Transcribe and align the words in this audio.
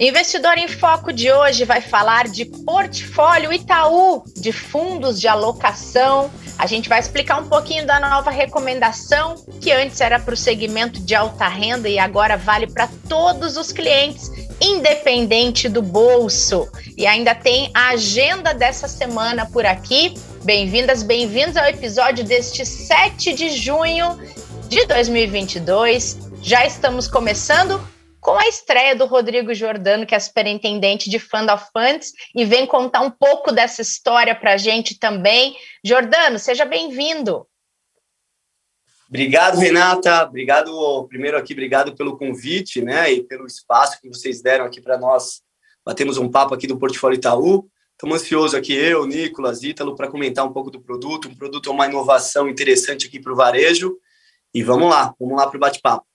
Investidor 0.00 0.56
em 0.56 0.66
Foco 0.66 1.12
de 1.12 1.30
hoje 1.30 1.66
vai 1.66 1.82
falar 1.82 2.26
de 2.26 2.46
portfólio 2.46 3.52
Itaú, 3.52 4.24
de 4.34 4.50
fundos 4.50 5.20
de 5.20 5.28
alocação. 5.28 6.30
A 6.58 6.66
gente 6.66 6.88
vai 6.88 6.98
explicar 6.98 7.38
um 7.38 7.48
pouquinho 7.48 7.86
da 7.86 8.00
nova 8.00 8.30
recomendação, 8.30 9.34
que 9.60 9.70
antes 9.70 10.00
era 10.00 10.18
para 10.18 10.32
o 10.32 10.36
segmento 10.36 11.00
de 11.00 11.14
alta 11.14 11.46
renda 11.48 11.86
e 11.86 11.98
agora 11.98 12.38
vale 12.38 12.66
para 12.66 12.88
todos 13.10 13.58
os 13.58 13.72
clientes, 13.72 14.30
independente 14.58 15.68
do 15.68 15.82
bolso. 15.82 16.66
E 16.96 17.06
ainda 17.06 17.34
tem 17.34 17.70
a 17.74 17.90
agenda 17.90 18.54
dessa 18.54 18.88
semana 18.88 19.44
por 19.44 19.66
aqui. 19.66 20.14
Bem-vindas, 20.44 21.02
bem-vindos 21.02 21.58
ao 21.58 21.66
episódio 21.66 22.24
deste 22.24 22.64
7 22.64 23.34
de 23.34 23.50
junho 23.50 24.18
de 24.66 24.86
2022. 24.86 26.18
Já 26.42 26.64
estamos 26.64 27.06
começando 27.06 27.78
com 28.20 28.38
a 28.38 28.46
estreia 28.46 28.94
do 28.94 29.06
Rodrigo 29.06 29.54
Jordano, 29.54 30.06
que 30.06 30.14
é 30.14 30.18
superintendente 30.18 31.08
de 31.08 31.18
Fund 31.18 31.50
of 31.50 31.66
Funds, 31.72 32.12
e 32.34 32.44
vem 32.44 32.66
contar 32.66 33.00
um 33.00 33.10
pouco 33.10 33.50
dessa 33.50 33.80
história 33.82 34.34
para 34.34 34.52
a 34.52 34.56
gente 34.56 34.98
também. 34.98 35.56
Jordano, 35.84 36.38
seja 36.38 36.64
bem-vindo. 36.64 37.46
Obrigado, 39.08 39.58
Renata. 39.58 40.24
Obrigado, 40.24 41.06
primeiro 41.08 41.36
aqui, 41.36 41.52
obrigado 41.52 41.96
pelo 41.96 42.16
convite, 42.16 42.80
né, 42.80 43.12
e 43.12 43.22
pelo 43.24 43.46
espaço 43.46 44.00
que 44.00 44.08
vocês 44.08 44.40
deram 44.40 44.64
aqui 44.64 44.80
para 44.80 44.96
nós 44.96 45.42
batemos 45.84 46.18
um 46.18 46.30
papo 46.30 46.54
aqui 46.54 46.66
do 46.66 46.78
Portfólio 46.78 47.16
Itaú. 47.16 47.68
Estamos 47.92 48.22
ansiosos 48.22 48.54
aqui, 48.54 48.72
eu, 48.72 49.04
Nicolas, 49.06 49.62
Ítalo, 49.62 49.94
para 49.94 50.08
comentar 50.08 50.46
um 50.46 50.52
pouco 50.52 50.70
do 50.70 50.80
produto. 50.80 51.28
Um 51.28 51.34
produto 51.34 51.68
é 51.68 51.72
uma 51.72 51.86
inovação 51.86 52.48
interessante 52.48 53.06
aqui 53.06 53.18
para 53.18 53.32
o 53.32 53.36
varejo. 53.36 53.98
E 54.54 54.62
vamos 54.62 54.88
lá, 54.88 55.14
vamos 55.18 55.36
lá 55.36 55.46
para 55.46 55.56
o 55.56 55.60
bate-papo. 55.60 56.06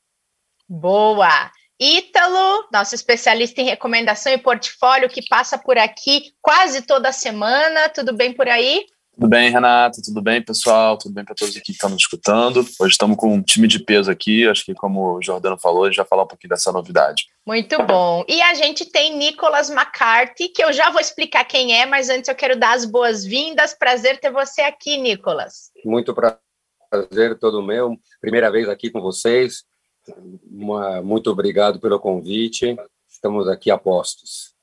Boa! 0.67 1.51
Ítalo, 1.79 2.67
nosso 2.71 2.95
especialista 2.95 3.59
em 3.59 3.65
recomendação 3.65 4.31
e 4.31 4.37
portfólio, 4.37 5.09
que 5.09 5.27
passa 5.27 5.57
por 5.57 5.77
aqui 5.77 6.33
quase 6.41 6.81
toda 6.81 7.11
semana. 7.11 7.89
Tudo 7.89 8.13
bem 8.13 8.31
por 8.33 8.47
aí? 8.47 8.85
Tudo 9.13 9.29
bem, 9.29 9.49
Renata? 9.49 10.01
Tudo 10.03 10.21
bem, 10.21 10.41
pessoal? 10.41 10.97
Tudo 10.97 11.13
bem 11.13 11.23
para 11.23 11.35
todos 11.35 11.55
aqui 11.55 11.67
que 11.67 11.71
estão 11.71 11.89
nos 11.89 12.01
escutando? 12.01 12.59
Hoje 12.79 12.91
estamos 12.91 13.15
com 13.17 13.33
um 13.33 13.41
time 13.41 13.67
de 13.67 13.79
peso 13.79 14.11
aqui. 14.11 14.47
Acho 14.47 14.65
que, 14.65 14.73
como 14.73 15.15
o 15.15 15.21
Jordano 15.21 15.57
falou, 15.57 15.83
a 15.83 15.87
gente 15.87 15.97
vai 15.97 16.05
falar 16.05 16.23
um 16.23 16.27
pouquinho 16.27 16.49
dessa 16.49 16.71
novidade. 16.71 17.25
Muito 17.45 17.81
bom. 17.83 18.25
E 18.27 18.41
a 18.41 18.53
gente 18.53 18.85
tem 18.85 19.17
Nicolas 19.17 19.69
McCarthy, 19.69 20.49
que 20.49 20.63
eu 20.63 20.73
já 20.73 20.89
vou 20.89 20.99
explicar 20.99 21.45
quem 21.45 21.79
é, 21.79 21.85
mas 21.85 22.09
antes 22.09 22.27
eu 22.27 22.35
quero 22.35 22.57
dar 22.57 22.73
as 22.73 22.83
boas-vindas. 22.83 23.73
Prazer 23.73 24.19
ter 24.19 24.31
você 24.31 24.61
aqui, 24.61 24.97
Nicolas. 24.97 25.71
Muito 25.85 26.13
prazer, 26.13 27.37
todo 27.39 27.61
meu. 27.61 27.97
Primeira 28.19 28.51
vez 28.51 28.67
aqui 28.67 28.89
com 28.89 28.99
vocês. 29.01 29.63
Muito 31.03 31.31
obrigado 31.31 31.79
pelo 31.79 31.99
convite. 31.99 32.75
Estamos 33.09 33.47
aqui 33.47 33.71
a 33.71 33.77
postos. 33.77 34.53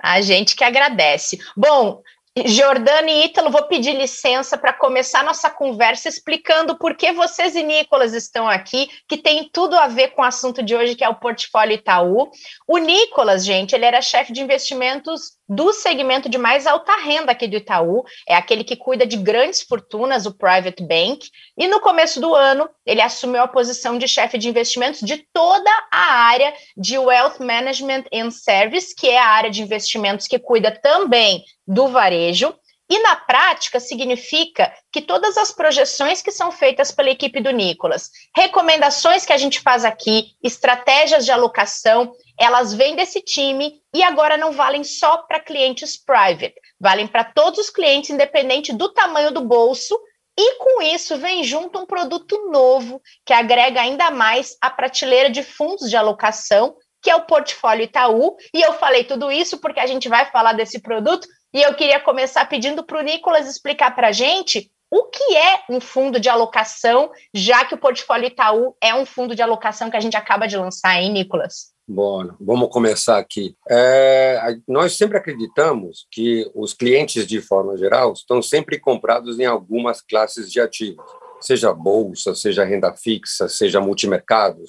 A 0.00 0.20
gente 0.20 0.54
que 0.54 0.62
agradece. 0.62 1.38
Bom, 1.56 2.02
Jordana 2.44 3.10
e 3.10 3.24
Ítalo, 3.24 3.50
vou 3.50 3.62
pedir 3.62 3.96
licença 3.96 4.58
para 4.58 4.74
começar 4.74 5.24
nossa 5.24 5.48
conversa 5.48 6.06
explicando 6.06 6.76
por 6.76 6.94
que 6.94 7.10
vocês 7.10 7.56
e 7.56 7.62
Nicolas 7.62 8.12
estão 8.12 8.46
aqui, 8.46 8.90
que 9.08 9.16
tem 9.16 9.48
tudo 9.50 9.74
a 9.74 9.88
ver 9.88 10.08
com 10.08 10.20
o 10.20 10.24
assunto 10.24 10.62
de 10.62 10.76
hoje, 10.76 10.94
que 10.94 11.02
é 11.02 11.08
o 11.08 11.14
portfólio 11.14 11.76
Itaú. 11.76 12.30
O 12.68 12.76
Nicolas, 12.76 13.42
gente, 13.42 13.74
ele 13.74 13.86
era 13.86 14.02
chefe 14.02 14.34
de 14.34 14.42
investimentos 14.42 15.32
do 15.48 15.72
segmento 15.72 16.28
de 16.28 16.38
mais 16.38 16.66
alta 16.66 16.96
renda 16.96 17.32
aqui 17.32 17.46
do 17.46 17.56
Itaú, 17.56 18.04
é 18.28 18.34
aquele 18.34 18.64
que 18.64 18.76
cuida 18.76 19.06
de 19.06 19.16
grandes 19.16 19.62
fortunas, 19.62 20.26
o 20.26 20.36
Private 20.36 20.82
Bank, 20.82 21.28
e 21.56 21.68
no 21.68 21.80
começo 21.80 22.20
do 22.20 22.34
ano 22.34 22.68
ele 22.84 23.00
assumiu 23.00 23.42
a 23.42 23.48
posição 23.48 23.98
de 23.98 24.08
chefe 24.08 24.38
de 24.38 24.48
investimentos 24.48 25.00
de 25.00 25.18
toda 25.32 25.70
a 25.92 26.14
área 26.14 26.52
de 26.76 26.98
Wealth 26.98 27.38
Management 27.40 28.04
and 28.12 28.30
Service, 28.30 28.94
que 28.94 29.08
é 29.08 29.18
a 29.18 29.28
área 29.28 29.50
de 29.50 29.62
investimentos 29.62 30.26
que 30.26 30.38
cuida 30.38 30.70
também 30.70 31.44
do 31.66 31.88
varejo, 31.88 32.54
e 32.88 33.00
na 33.00 33.16
prática 33.16 33.80
significa 33.80 34.72
que 34.92 35.02
todas 35.02 35.36
as 35.36 35.50
projeções 35.50 36.22
que 36.22 36.30
são 36.30 36.52
feitas 36.52 36.92
pela 36.92 37.10
equipe 37.10 37.40
do 37.40 37.50
Nicolas, 37.50 38.10
recomendações 38.34 39.26
que 39.26 39.32
a 39.32 39.36
gente 39.36 39.60
faz 39.60 39.84
aqui, 39.84 40.36
estratégias 40.42 41.24
de 41.24 41.32
alocação, 41.32 42.12
elas 42.38 42.72
vêm 42.72 42.94
desse 42.94 43.20
time 43.20 43.80
e 43.92 44.02
agora 44.02 44.36
não 44.36 44.52
valem 44.52 44.84
só 44.84 45.18
para 45.18 45.40
clientes 45.40 45.96
private, 45.96 46.54
valem 46.80 47.08
para 47.08 47.24
todos 47.24 47.58
os 47.58 47.70
clientes, 47.70 48.10
independente 48.10 48.72
do 48.72 48.92
tamanho 48.92 49.32
do 49.32 49.40
bolso. 49.40 49.98
E 50.38 50.58
com 50.58 50.82
isso 50.82 51.16
vem 51.16 51.42
junto 51.42 51.78
um 51.78 51.86
produto 51.86 52.50
novo 52.52 53.00
que 53.24 53.32
agrega 53.32 53.80
ainda 53.80 54.10
mais 54.10 54.56
a 54.60 54.68
prateleira 54.68 55.30
de 55.30 55.42
fundos 55.42 55.88
de 55.88 55.96
alocação, 55.96 56.76
que 57.02 57.10
é 57.10 57.16
o 57.16 57.22
portfólio 57.22 57.84
Itaú. 57.84 58.36
E 58.52 58.60
eu 58.60 58.74
falei 58.74 59.02
tudo 59.02 59.32
isso 59.32 59.58
porque 59.58 59.80
a 59.80 59.86
gente 59.86 60.08
vai 60.08 60.30
falar 60.30 60.52
desse 60.52 60.80
produto 60.80 61.26
e 61.52 61.62
eu 61.62 61.74
queria 61.74 62.00
começar 62.00 62.44
pedindo 62.46 62.84
para 62.84 62.98
o 62.98 63.02
Nicolas 63.02 63.48
explicar 63.48 63.94
para 63.94 64.08
a 64.08 64.12
gente 64.12 64.70
o 64.90 65.04
que 65.04 65.36
é 65.36 65.64
um 65.68 65.80
fundo 65.80 66.20
de 66.20 66.28
alocação, 66.28 67.10
já 67.34 67.64
que 67.64 67.74
o 67.74 67.78
portfólio 67.78 68.28
Itaú 68.28 68.76
é 68.80 68.94
um 68.94 69.04
fundo 69.04 69.34
de 69.34 69.42
alocação 69.42 69.90
que 69.90 69.96
a 69.96 70.00
gente 70.00 70.16
acaba 70.16 70.46
de 70.46 70.56
lançar, 70.56 71.00
hein, 71.00 71.12
Nicolas? 71.12 71.74
Bom, 71.88 72.30
vamos 72.40 72.68
começar 72.68 73.18
aqui. 73.18 73.54
É, 73.68 74.56
nós 74.66 74.96
sempre 74.96 75.18
acreditamos 75.18 76.06
que 76.10 76.50
os 76.54 76.72
clientes, 76.72 77.26
de 77.26 77.40
forma 77.40 77.76
geral, 77.76 78.12
estão 78.12 78.42
sempre 78.42 78.78
comprados 78.78 79.38
em 79.38 79.44
algumas 79.44 80.00
classes 80.00 80.50
de 80.50 80.60
ativos, 80.60 81.04
seja 81.40 81.72
bolsa, 81.72 82.34
seja 82.34 82.64
renda 82.64 82.92
fixa, 82.92 83.48
seja 83.48 83.80
multimercados. 83.80 84.66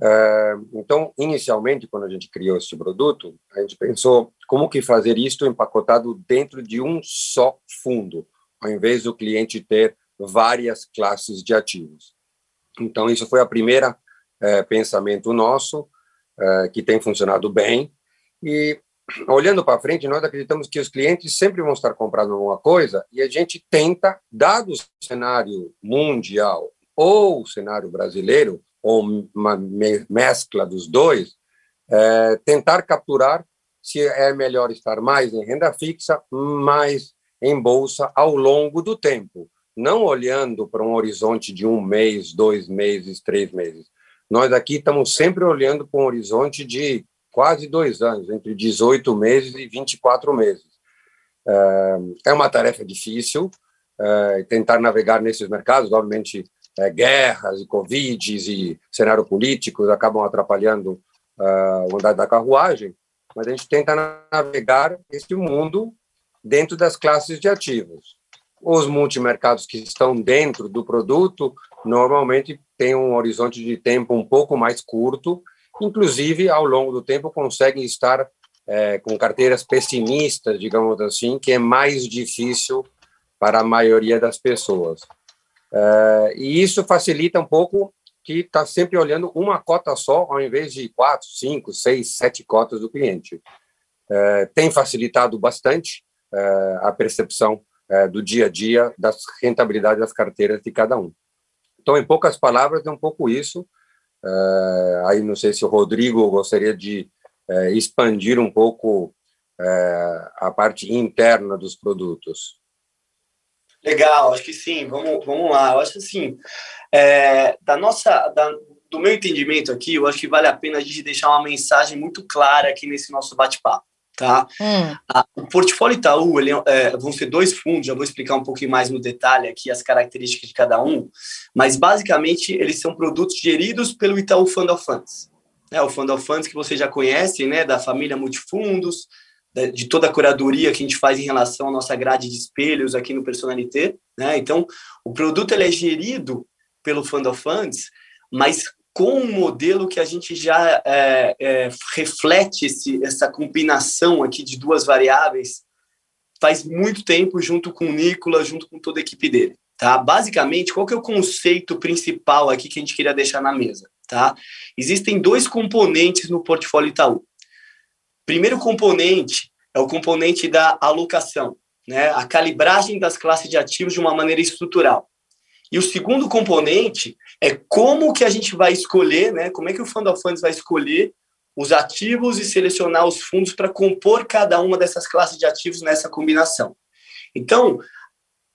É, 0.00 0.54
então, 0.72 1.12
inicialmente, 1.18 1.88
quando 1.88 2.04
a 2.04 2.08
gente 2.08 2.30
criou 2.30 2.56
esse 2.56 2.76
produto, 2.76 3.34
a 3.54 3.60
gente 3.60 3.76
pensou 3.76 4.32
como 4.46 4.68
que 4.68 4.80
fazer 4.80 5.18
isto 5.18 5.46
empacotado 5.46 6.14
dentro 6.26 6.62
de 6.62 6.80
um 6.80 7.00
só 7.02 7.58
fundo, 7.82 8.26
ao 8.60 8.70
invés 8.70 9.02
do 9.02 9.14
cliente 9.14 9.60
ter 9.60 9.96
várias 10.18 10.84
classes 10.84 11.42
de 11.42 11.52
ativos. 11.52 12.14
Então, 12.80 13.08
isso 13.08 13.26
foi 13.26 13.40
a 13.40 13.46
primeira 13.46 13.96
é, 14.40 14.62
pensamento 14.62 15.32
nosso, 15.32 15.88
é, 16.38 16.68
que 16.68 16.82
tem 16.82 17.00
funcionado 17.00 17.50
bem. 17.52 17.92
E, 18.42 18.80
olhando 19.26 19.64
para 19.64 19.80
frente, 19.80 20.06
nós 20.06 20.22
acreditamos 20.22 20.68
que 20.68 20.78
os 20.78 20.88
clientes 20.88 21.36
sempre 21.36 21.60
vão 21.60 21.72
estar 21.72 21.94
comprando 21.94 22.34
alguma 22.34 22.58
coisa 22.58 23.04
e 23.10 23.20
a 23.20 23.28
gente 23.28 23.64
tenta, 23.68 24.20
dado 24.30 24.72
o 24.72 25.04
cenário 25.04 25.74
mundial 25.82 26.70
ou 26.94 27.42
o 27.42 27.46
cenário 27.46 27.90
brasileiro, 27.90 28.62
ou 28.82 29.28
uma 29.34 29.56
mescla 30.08 30.64
dos 30.64 30.86
dois, 30.86 31.36
é, 31.90 32.38
tentar 32.44 32.82
capturar 32.82 33.44
se 33.82 34.00
é 34.00 34.32
melhor 34.34 34.70
estar 34.70 35.00
mais 35.00 35.32
em 35.32 35.44
renda 35.44 35.72
fixa, 35.72 36.20
mais 36.30 37.14
em 37.40 37.60
bolsa 37.60 38.10
ao 38.14 38.34
longo 38.34 38.82
do 38.82 38.96
tempo, 38.96 39.48
não 39.76 40.04
olhando 40.04 40.66
para 40.66 40.82
um 40.82 40.94
horizonte 40.94 41.52
de 41.52 41.66
um 41.66 41.80
mês, 41.80 42.34
dois 42.34 42.68
meses, 42.68 43.20
três 43.20 43.52
meses. 43.52 43.86
Nós 44.28 44.52
aqui 44.52 44.76
estamos 44.76 45.14
sempre 45.14 45.44
olhando 45.44 45.86
para 45.86 46.00
um 46.00 46.04
horizonte 46.04 46.64
de 46.64 47.06
quase 47.30 47.66
dois 47.66 48.02
anos, 48.02 48.28
entre 48.30 48.54
18 48.54 49.14
meses 49.14 49.54
e 49.54 49.66
24 49.66 50.34
meses. 50.34 50.66
É, 51.46 51.98
é 52.26 52.32
uma 52.32 52.50
tarefa 52.50 52.84
difícil, 52.84 53.50
é, 54.00 54.42
tentar 54.42 54.80
navegar 54.80 55.22
nesses 55.22 55.48
mercados, 55.48 55.92
obviamente 55.92 56.44
é, 56.78 56.90
guerras 56.90 57.60
e 57.60 57.66
Covid 57.66 58.36
e 58.36 58.80
cenário 58.90 59.24
político 59.24 59.90
acabam 59.90 60.22
atrapalhando 60.22 61.00
uh, 61.38 61.92
o 61.92 61.96
andar 61.96 62.12
da 62.12 62.26
carruagem, 62.26 62.94
mas 63.34 63.46
a 63.46 63.50
gente 63.50 63.68
tenta 63.68 63.94
navegar 64.32 64.98
esse 65.10 65.34
mundo 65.34 65.92
dentro 66.42 66.76
das 66.76 66.96
classes 66.96 67.40
de 67.40 67.48
ativos. 67.48 68.16
Os 68.62 68.86
multimercados 68.86 69.66
que 69.66 69.78
estão 69.78 70.14
dentro 70.14 70.68
do 70.68 70.84
produto 70.84 71.54
normalmente 71.84 72.60
têm 72.76 72.94
um 72.94 73.14
horizonte 73.14 73.62
de 73.62 73.76
tempo 73.76 74.14
um 74.14 74.24
pouco 74.24 74.56
mais 74.56 74.80
curto, 74.80 75.42
inclusive 75.80 76.48
ao 76.48 76.64
longo 76.64 76.92
do 76.92 77.02
tempo 77.02 77.30
conseguem 77.30 77.84
estar 77.84 78.28
é, 78.66 78.98
com 78.98 79.16
carteiras 79.16 79.62
pessimistas, 79.62 80.58
digamos 80.58 81.00
assim, 81.00 81.38
que 81.38 81.52
é 81.52 81.58
mais 81.58 82.06
difícil 82.06 82.84
para 83.38 83.60
a 83.60 83.64
maioria 83.64 84.20
das 84.20 84.38
pessoas. 84.38 85.00
Uh, 85.72 86.32
e 86.34 86.62
isso 86.62 86.82
facilita 86.84 87.38
um 87.38 87.44
pouco 87.44 87.94
que 88.24 88.40
está 88.40 88.66
sempre 88.66 88.98
olhando 88.98 89.30
uma 89.34 89.58
cota 89.58 89.94
só, 89.96 90.26
ao 90.30 90.40
invés 90.40 90.72
de 90.72 90.88
quatro, 90.90 91.26
cinco, 91.28 91.72
seis, 91.72 92.16
sete 92.16 92.44
cotas 92.44 92.80
do 92.80 92.90
cliente. 92.90 93.36
Uh, 94.10 94.48
tem 94.54 94.70
facilitado 94.70 95.38
bastante 95.38 96.04
uh, 96.32 96.86
a 96.86 96.92
percepção 96.92 97.62
do 98.12 98.22
dia 98.22 98.44
a 98.44 98.48
dia 98.50 98.92
das 98.98 99.22
rentabilidades 99.42 99.98
das 99.98 100.12
carteiras 100.12 100.60
de 100.60 100.70
cada 100.70 100.98
um. 100.98 101.10
Então, 101.80 101.96
em 101.96 102.04
poucas 102.04 102.36
palavras, 102.36 102.84
é 102.84 102.90
um 102.90 102.98
pouco 102.98 103.30
isso. 103.30 103.66
aí 105.06 105.22
não 105.22 105.34
sei 105.34 105.54
se 105.54 105.64
o 105.64 105.68
Rodrigo 105.68 106.30
gostaria 106.30 106.76
de 106.76 107.08
expandir 107.72 108.38
um 108.38 108.52
pouco 108.52 109.14
a 110.36 110.52
parte 110.54 110.92
interna 110.92 111.56
dos 111.56 111.76
produtos. 111.76 112.57
Legal, 113.84 114.32
acho 114.32 114.42
que 114.42 114.52
sim, 114.52 114.86
vamos, 114.86 115.24
vamos 115.24 115.50
lá. 115.50 115.72
Eu 115.72 115.80
acho 115.80 115.98
assim, 115.98 116.36
é, 116.92 117.56
da 117.62 117.76
nossa, 117.76 118.28
da, 118.28 118.50
do 118.90 118.98
meu 118.98 119.12
entendimento 119.12 119.70
aqui, 119.70 119.94
eu 119.94 120.06
acho 120.06 120.18
que 120.18 120.28
vale 120.28 120.46
a 120.46 120.56
pena 120.56 120.78
a 120.78 120.80
gente 120.80 121.02
deixar 121.02 121.28
uma 121.28 121.42
mensagem 121.42 121.98
muito 121.98 122.24
clara 122.26 122.68
aqui 122.68 122.86
nesse 122.86 123.12
nosso 123.12 123.36
bate-papo. 123.36 123.86
Tá? 124.16 124.48
Hum. 124.60 124.96
o 125.36 125.46
portfólio 125.46 125.96
Itaú 125.96 126.40
ele, 126.40 126.50
é, 126.66 126.90
vão 126.96 127.12
ser 127.12 127.26
dois 127.26 127.52
fundos, 127.52 127.86
já 127.86 127.94
vou 127.94 128.02
explicar 128.02 128.34
um 128.34 128.42
pouquinho 128.42 128.68
mais 128.68 128.90
no 128.90 128.98
detalhe 128.98 129.46
aqui 129.46 129.70
as 129.70 129.80
características 129.80 130.48
de 130.48 130.54
cada 130.54 130.82
um, 130.82 131.08
mas 131.54 131.76
basicamente 131.76 132.52
eles 132.52 132.80
são 132.80 132.96
produtos 132.96 133.38
geridos 133.40 133.92
pelo 133.92 134.18
Itaú 134.18 134.44
Fund 134.44 134.70
of 134.70 134.84
Funds. 134.84 135.30
É, 135.70 135.80
o 135.80 135.88
Fund 135.88 136.10
of 136.10 136.26
Funds 136.26 136.48
que 136.48 136.54
vocês 136.54 136.80
já 136.80 136.88
conhecem, 136.88 137.46
né, 137.46 137.64
da 137.64 137.78
família 137.78 138.16
Multifundos, 138.16 139.06
de 139.66 139.88
toda 139.88 140.06
a 140.06 140.12
curadoria 140.12 140.70
que 140.70 140.78
a 140.78 140.86
gente 140.86 140.96
faz 140.96 141.18
em 141.18 141.24
relação 141.24 141.68
à 141.68 141.70
nossa 141.70 141.94
grade 141.96 142.28
de 142.28 142.36
espelhos 142.36 142.94
aqui 142.94 143.12
no 143.12 143.24
Personalité. 143.24 143.96
Né? 144.16 144.38
Então, 144.38 144.66
o 145.04 145.12
produto 145.12 145.52
ele 145.52 145.64
é 145.64 145.70
gerido 145.70 146.46
pelo 146.82 147.04
Fund 147.04 147.26
of 147.26 147.40
Funds, 147.40 147.90
mas 148.32 148.64
com 148.92 149.20
um 149.20 149.30
modelo 149.30 149.86
que 149.86 150.00
a 150.00 150.04
gente 150.04 150.34
já 150.34 150.82
é, 150.84 151.36
é, 151.38 151.68
reflete 151.94 152.66
esse, 152.66 153.02
essa 153.04 153.30
combinação 153.30 154.22
aqui 154.22 154.42
de 154.42 154.58
duas 154.58 154.84
variáveis 154.84 155.62
faz 156.40 156.64
muito 156.64 157.04
tempo 157.04 157.40
junto 157.40 157.72
com 157.72 157.86
o 157.86 157.92
Nicolas, 157.92 158.48
junto 158.48 158.68
com 158.68 158.78
toda 158.78 159.00
a 159.00 159.02
equipe 159.02 159.28
dele. 159.28 159.54
Tá? 159.76 159.96
Basicamente, 159.98 160.72
qual 160.72 160.84
que 160.84 160.94
é 160.94 160.96
o 160.96 161.02
conceito 161.02 161.78
principal 161.78 162.50
aqui 162.50 162.68
que 162.68 162.78
a 162.78 162.82
gente 162.82 162.96
queria 162.96 163.14
deixar 163.14 163.40
na 163.40 163.52
mesa? 163.52 163.88
Tá? 164.08 164.34
Existem 164.76 165.20
dois 165.20 165.46
componentes 165.46 166.28
no 166.28 166.42
portfólio 166.42 166.88
Itaú. 166.88 167.24
Primeiro 168.28 168.58
componente 168.58 169.50
é 169.74 169.80
o 169.80 169.86
componente 169.86 170.48
da 170.48 170.76
alocação, 170.82 171.56
né? 171.88 172.10
a 172.10 172.26
calibragem 172.26 172.98
das 172.98 173.16
classes 173.16 173.48
de 173.48 173.56
ativos 173.56 173.94
de 173.94 174.00
uma 174.00 174.14
maneira 174.14 174.38
estrutural. 174.38 175.08
E 175.72 175.78
o 175.78 175.82
segundo 175.82 176.28
componente 176.28 177.16
é 177.40 177.58
como 177.66 178.12
que 178.12 178.24
a 178.24 178.28
gente 178.28 178.54
vai 178.54 178.70
escolher, 178.70 179.32
né? 179.32 179.48
Como 179.48 179.70
é 179.70 179.72
que 179.72 179.80
o 179.80 179.86
Fund 179.86 180.06
of 180.06 180.20
Funds 180.20 180.42
vai 180.42 180.50
escolher 180.50 181.14
os 181.56 181.72
ativos 181.72 182.38
e 182.38 182.44
selecionar 182.44 183.06
os 183.06 183.22
fundos 183.22 183.54
para 183.54 183.70
compor 183.70 184.26
cada 184.26 184.60
uma 184.60 184.76
dessas 184.76 185.08
classes 185.08 185.38
de 185.38 185.46
ativos 185.46 185.80
nessa 185.80 186.10
combinação. 186.10 186.76
Então, 187.34 187.78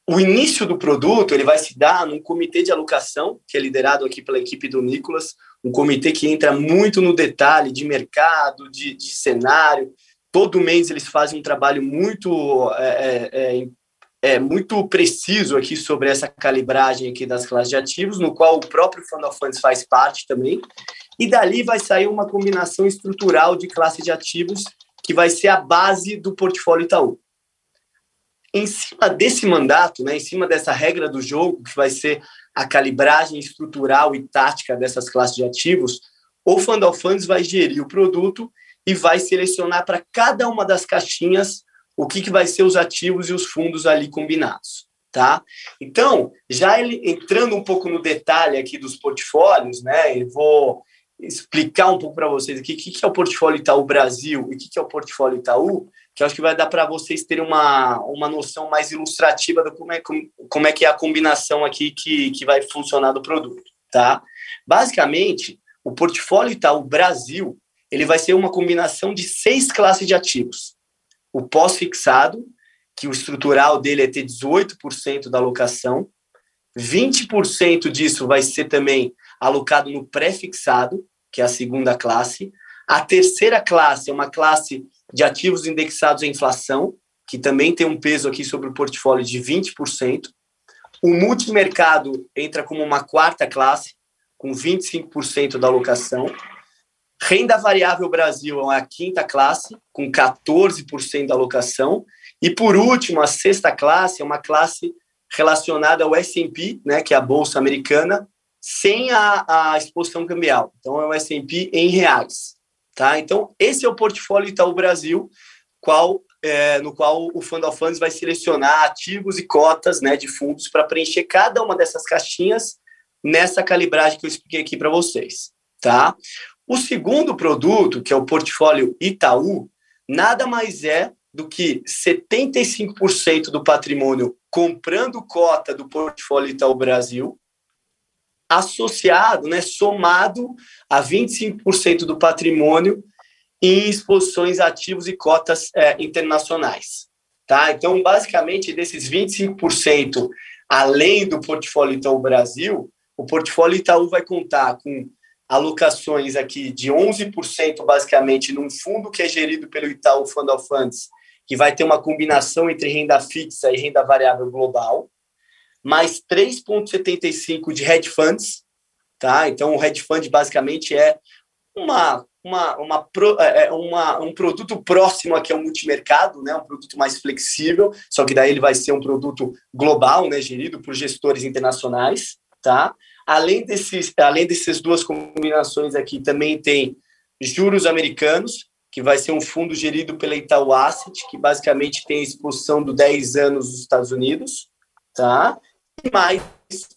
o 0.08 0.20
início 0.20 0.68
do 0.68 0.78
produto 0.78 1.34
ele 1.34 1.44
vai 1.44 1.58
se 1.58 1.76
dar 1.76 2.06
num 2.06 2.22
comitê 2.22 2.62
de 2.62 2.72
alocação, 2.72 3.40
que 3.48 3.58
é 3.58 3.60
liderado 3.60 4.06
aqui 4.06 4.22
pela 4.22 4.38
equipe 4.38 4.68
do 4.68 4.84
Nicolas, 4.84 5.34
um 5.64 5.72
comitê 5.72 6.12
que 6.12 6.28
entra 6.28 6.52
muito 6.52 7.02
no 7.02 7.16
detalhe 7.16 7.72
de 7.72 7.86
mercado, 7.86 8.70
de, 8.70 8.96
de 8.96 9.10
cenário. 9.10 9.94
Todo 10.32 10.60
mês 10.60 10.90
eles 10.90 11.08
fazem 11.08 11.40
um 11.40 11.44
trabalho 11.44 11.82
muito 11.82 12.72
é, 12.78 13.30
é, 13.32 13.62
é 13.62 13.68
é, 14.24 14.40
muito 14.40 14.88
preciso 14.88 15.58
aqui 15.58 15.76
sobre 15.76 16.10
essa 16.10 16.30
calibragem 16.30 17.12
aqui 17.12 17.26
das 17.26 17.46
classes 17.46 17.68
de 17.68 17.76
ativos, 17.76 18.20
no 18.20 18.34
qual 18.34 18.56
o 18.56 18.62
próprio 18.62 19.04
Fund 19.06 19.22
of 19.26 19.38
Funds 19.38 19.60
faz 19.60 19.86
parte 19.86 20.26
também, 20.26 20.62
e 21.20 21.28
dali 21.28 21.62
vai 21.62 21.78
sair 21.78 22.08
uma 22.08 22.26
combinação 22.26 22.88
estrutural 22.88 23.58
de 23.58 23.68
classe 23.68 24.02
de 24.02 24.12
ativos 24.12 24.64
que 25.04 25.14
vai 25.14 25.30
ser 25.30 25.50
a 25.50 25.60
base 25.60 26.16
do 26.16 26.34
portfólio 26.34 26.86
Itaú. 26.86 27.20
Em 28.54 28.68
cima 28.68 29.10
desse 29.10 29.46
mandato, 29.46 30.04
né, 30.04 30.18
em 30.18 30.20
cima 30.20 30.48
dessa 30.48 30.72
regra 30.72 31.10
do 31.10 31.22
jogo, 31.22 31.64
que 31.64 31.76
vai 31.76 31.90
ser 31.90 32.22
a 32.54 32.68
calibragem 32.68 33.40
estrutural 33.40 34.14
e 34.14 34.28
tática 34.28 34.76
dessas 34.76 35.10
classes 35.10 35.36
de 35.36 35.44
ativos, 35.44 36.00
o 36.46 36.60
Fund 36.60 36.84
of 36.84 37.00
Funds 37.00 37.26
vai 37.26 37.44
gerir 37.44 37.82
o 37.82 37.88
produto 37.88 38.52
e 38.86 38.94
vai 38.94 39.20
selecionar 39.20 39.86
para 39.86 40.04
cada 40.12 40.48
uma 40.48 40.66
das 40.66 40.86
caixinhas 40.86 41.64
o 41.96 42.08
que, 42.08 42.22
que 42.22 42.30
vai 42.30 42.46
ser 42.46 42.64
os 42.64 42.76
ativos 42.76 43.30
e 43.30 43.34
os 43.34 43.46
fundos 43.46 43.86
ali 43.86 44.10
combinados. 44.10 44.88
Tá? 45.12 45.44
Então, 45.80 46.32
já 46.50 46.80
ele, 46.80 47.00
entrando 47.04 47.56
um 47.56 47.64
pouco 47.64 47.88
no 47.88 48.02
detalhe 48.02 48.58
aqui 48.58 48.80
dos 48.80 48.96
portfólios, 48.96 49.84
né, 49.84 50.20
eu 50.20 50.28
vou 50.30 50.84
explicar 51.20 51.92
um 51.92 52.00
pouco 52.00 52.16
para 52.16 52.28
vocês 52.28 52.60
aqui 52.60 52.74
o 52.74 52.78
que, 52.78 52.92
que 52.92 53.06
é 53.06 53.08
o 53.08 53.14
portfólio 53.14 53.60
Itaú 53.60 53.84
Brasil 53.86 54.50
e 54.52 54.56
o 54.56 54.58
que, 54.58 54.70
que 54.70 54.80
é 54.80 54.82
o 54.82 54.88
portfólio 54.88 55.38
Itaú, 55.38 55.88
que 56.16 56.24
acho 56.24 56.36
que 56.36 56.42
vai 56.42 56.56
dar 56.56 56.68
para 56.68 56.86
vocês 56.86 57.24
terem 57.24 57.44
uma, 57.44 58.00
uma 58.02 58.30
noção 58.30 58.70
mais 58.70 58.92
ilustrativa 58.92 59.64
de 59.64 59.72
como 59.72 59.92
é, 59.92 60.00
como, 60.00 60.22
como 60.50 60.68
é 60.68 60.72
que 60.72 60.86
é 60.86 60.90
a 60.90 60.94
combinação 60.94 61.66
aqui 61.66 61.92
que, 61.92 62.32
que 62.32 62.46
vai 62.46 62.62
funcionar 62.62 63.12
do 63.12 63.22
produto. 63.22 63.64
Tá? 63.92 64.22
Basicamente, 64.66 65.60
o 65.84 65.92
portfólio 65.92 66.54
Itaú 66.54 66.84
Brasil 66.84 67.58
ele 67.92 68.06
vai 68.06 68.18
ser 68.18 68.34
uma 68.34 68.52
combinação 68.52 69.14
de 69.14 69.24
seis 69.24 69.72
classes 69.72 70.08
de 70.08 70.16
ativos 70.16 70.76
o 71.34 71.42
pós-fixado, 71.42 72.46
que 72.96 73.08
o 73.08 73.12
estrutural 73.12 73.82
dele 73.82 74.04
é 74.04 74.08
ter 74.08 74.24
18% 74.24 75.30
da 75.30 75.40
alocação, 75.40 76.08
20% 76.78 77.90
disso 77.90 78.28
vai 78.28 78.44
ser 78.44 78.66
também 78.66 79.14
alocado 79.40 79.90
no 79.90 80.06
pré-fixado, 80.06 81.04
que 81.32 81.42
é 81.42 81.44
a 81.44 81.50
segunda 81.50 81.98
classe. 81.98 82.54
A 82.88 83.02
terceira 83.02 83.60
classe 83.60 84.12
é 84.12 84.14
uma 84.14 84.30
classe 84.30 84.86
de 85.14 85.24
ativos 85.24 85.68
indexados 85.68 86.24
à 86.24 86.26
inflação, 86.26 86.96
que 87.28 87.38
também 87.38 87.74
tem 87.74 87.86
um 87.86 88.00
peso 88.00 88.28
aqui 88.28 88.44
sobre 88.44 88.70
o 88.70 88.74
portfólio 88.74 89.24
de 89.24 89.40
20%. 89.40 90.30
O 91.02 91.14
multimercado 91.14 92.28
entra 92.36 92.64
como 92.64 92.84
uma 92.84 93.04
quarta 93.04 93.46
classe, 93.46 93.94
com 94.38 94.52
25% 94.52 95.58
da 95.58 95.68
alocação. 95.68 96.26
Renda 97.22 97.58
variável 97.58 98.10
Brasil 98.10 98.72
é 98.72 98.78
a 98.78 98.86
quinta 98.86 99.24
classe, 99.24 99.78
com 99.92 100.12
14% 100.12 101.28
da 101.28 101.36
alocação. 101.36 102.06
E, 102.42 102.50
por 102.50 102.76
último, 102.76 103.22
a 103.22 103.28
sexta 103.28 103.72
classe 103.72 104.22
é 104.22 104.26
uma 104.26 104.40
classe 104.40 104.94
relacionada 105.32 106.04
ao 106.04 106.16
S&P, 106.16 106.82
né, 106.86 107.02
que 107.02 107.14
é 107.14 107.18
a 107.18 107.22
Bolsa 107.22 107.58
Americana, 107.58 108.28
sem 108.62 109.12
a, 109.12 109.74
a 109.74 109.78
exposição 109.78 110.26
cambial. 110.26 110.74
Então, 110.80 111.02
é 111.02 111.06
o 111.06 111.14
S&P 111.14 111.70
em 111.74 111.90
reais. 111.90 112.56
Tá? 112.96 113.18
Então, 113.18 113.54
esse 113.60 113.86
é 113.86 113.90
o 113.90 113.96
portfólio 113.96 114.50
Itaú 114.50 114.74
Brasil, 114.74 115.30
qual, 115.82 116.22
é, 116.42 116.80
no 116.80 116.94
qual 116.94 117.30
o 117.34 117.42
Fund 117.42 117.64
of 117.64 117.78
Funds 117.78 118.00
vai 118.00 118.12
selecionar 118.12 118.84
ativos 118.84 119.38
e 119.38 119.46
cotas 119.46 120.02
né, 120.02 120.16
de 120.16 120.28
fundos 120.28 120.70
para 120.70 120.84
preencher 120.84 121.24
cada 121.24 121.62
uma 121.62 121.76
dessas 121.76 122.04
caixinhas 122.04 122.78
nessa 123.24 123.64
calibragem 123.64 124.20
que 124.20 124.26
eu 124.26 124.30
expliquei 124.30 124.62
aqui 124.62 124.78
para 124.78 124.90
vocês. 124.90 125.52
Tá? 125.82 126.16
O 126.68 126.78
segundo 126.78 127.36
produto, 127.36 128.02
que 128.02 128.14
é 128.14 128.16
o 128.16 128.26
portfólio 128.26 128.96
Itaú, 129.02 129.70
nada 130.08 130.46
mais 130.46 130.84
é 130.84 131.12
do 131.34 131.48
que 131.48 131.82
75% 131.88 133.46
do 133.46 133.64
patrimônio 133.64 134.38
comprando 134.52 135.22
cota 135.26 135.74
do 135.74 135.90
portfólio 135.90 136.50
Itaú 136.50 136.76
Brasil, 136.76 137.40
associado, 138.50 139.48
né, 139.48 139.62
somado 139.62 140.56
a 140.90 141.02
25% 141.02 142.06
do 142.06 142.18
patrimônio 142.18 143.04
em 143.62 143.90
exposições 143.90 144.60
ativos 144.60 145.08
e 145.08 145.16
cotas 145.16 145.70
é, 145.76 145.96
internacionais. 146.04 147.08
Tá? 147.48 147.72
Então, 147.72 148.02
basicamente, 148.02 148.74
desses 148.74 149.10
25%, 149.10 150.30
além 150.70 151.28
do 151.28 151.40
portfólio 151.40 151.96
Itaú 151.96 152.20
Brasil, 152.20 152.90
o 153.16 153.26
portfólio 153.26 153.78
Itaú 153.78 154.10
vai 154.10 154.24
contar 154.24 154.78
com 154.78 155.10
alocações 155.48 156.36
aqui 156.36 156.72
de 156.72 156.92
11% 156.92 157.86
basicamente 157.86 158.52
num 158.52 158.70
fundo 158.70 159.12
que 159.12 159.22
é 159.22 159.28
gerido 159.28 159.68
pelo 159.68 159.88
Itaú 159.88 160.26
Fund 160.26 160.50
of 160.50 160.68
Funds, 160.68 161.10
que 161.46 161.56
vai 161.56 161.76
ter 161.76 161.84
uma 161.84 162.02
combinação 162.02 162.70
entre 162.70 162.90
renda 162.90 163.20
fixa 163.20 163.72
e 163.72 163.78
renda 163.78 164.04
variável 164.04 164.50
global, 164.50 165.10
mais 165.84 166.22
3,75% 166.32 167.74
de 167.74 167.84
hedge 167.84 168.10
funds, 168.10 168.64
tá? 169.20 169.50
Então, 169.50 169.76
o 169.76 169.84
hedge 169.84 170.02
fund 170.02 170.30
basicamente 170.30 170.96
é 170.96 171.18
uma, 171.76 172.26
uma, 172.44 172.78
uma, 172.78 173.10
é, 173.40 173.66
é 173.66 173.72
uma, 173.72 174.20
um 174.20 174.34
produto 174.34 174.82
próximo 174.84 175.36
aqui 175.36 175.52
ao 175.52 175.62
multimercado, 175.62 176.42
né? 176.42 176.56
um 176.56 176.64
produto 176.64 176.98
mais 176.98 177.20
flexível, 177.20 177.92
só 178.10 178.26
que 178.26 178.34
daí 178.34 178.52
ele 178.52 178.60
vai 178.60 178.76
ser 178.76 178.92
um 178.92 179.00
produto 179.00 179.54
global, 179.74 180.30
né? 180.30 180.40
gerido 180.42 180.82
por 180.82 180.94
gestores 180.94 181.44
internacionais, 181.44 182.38
tá? 182.62 182.94
Além, 183.26 183.66
desses, 183.66 184.14
além 184.18 184.46
dessas 184.46 184.82
duas 184.82 185.04
combinações 185.04 185.96
aqui, 185.96 186.20
também 186.20 186.62
tem 186.62 186.98
juros 187.42 187.86
americanos, 187.86 188.70
que 188.92 189.02
vai 189.02 189.18
ser 189.18 189.32
um 189.32 189.42
fundo 189.42 189.74
gerido 189.74 190.18
pela 190.18 190.36
Itaú 190.36 190.72
Asset, 190.74 191.14
que 191.32 191.38
basicamente 191.38 192.06
tem 192.06 192.20
a 192.20 192.24
exposição 192.24 192.84
do 192.84 192.94
10 192.94 193.36
anos 193.38 193.72
dos 193.72 193.80
Estados 193.80 194.12
Unidos, 194.12 194.70
tá? 195.16 195.58
Mais 196.12 196.42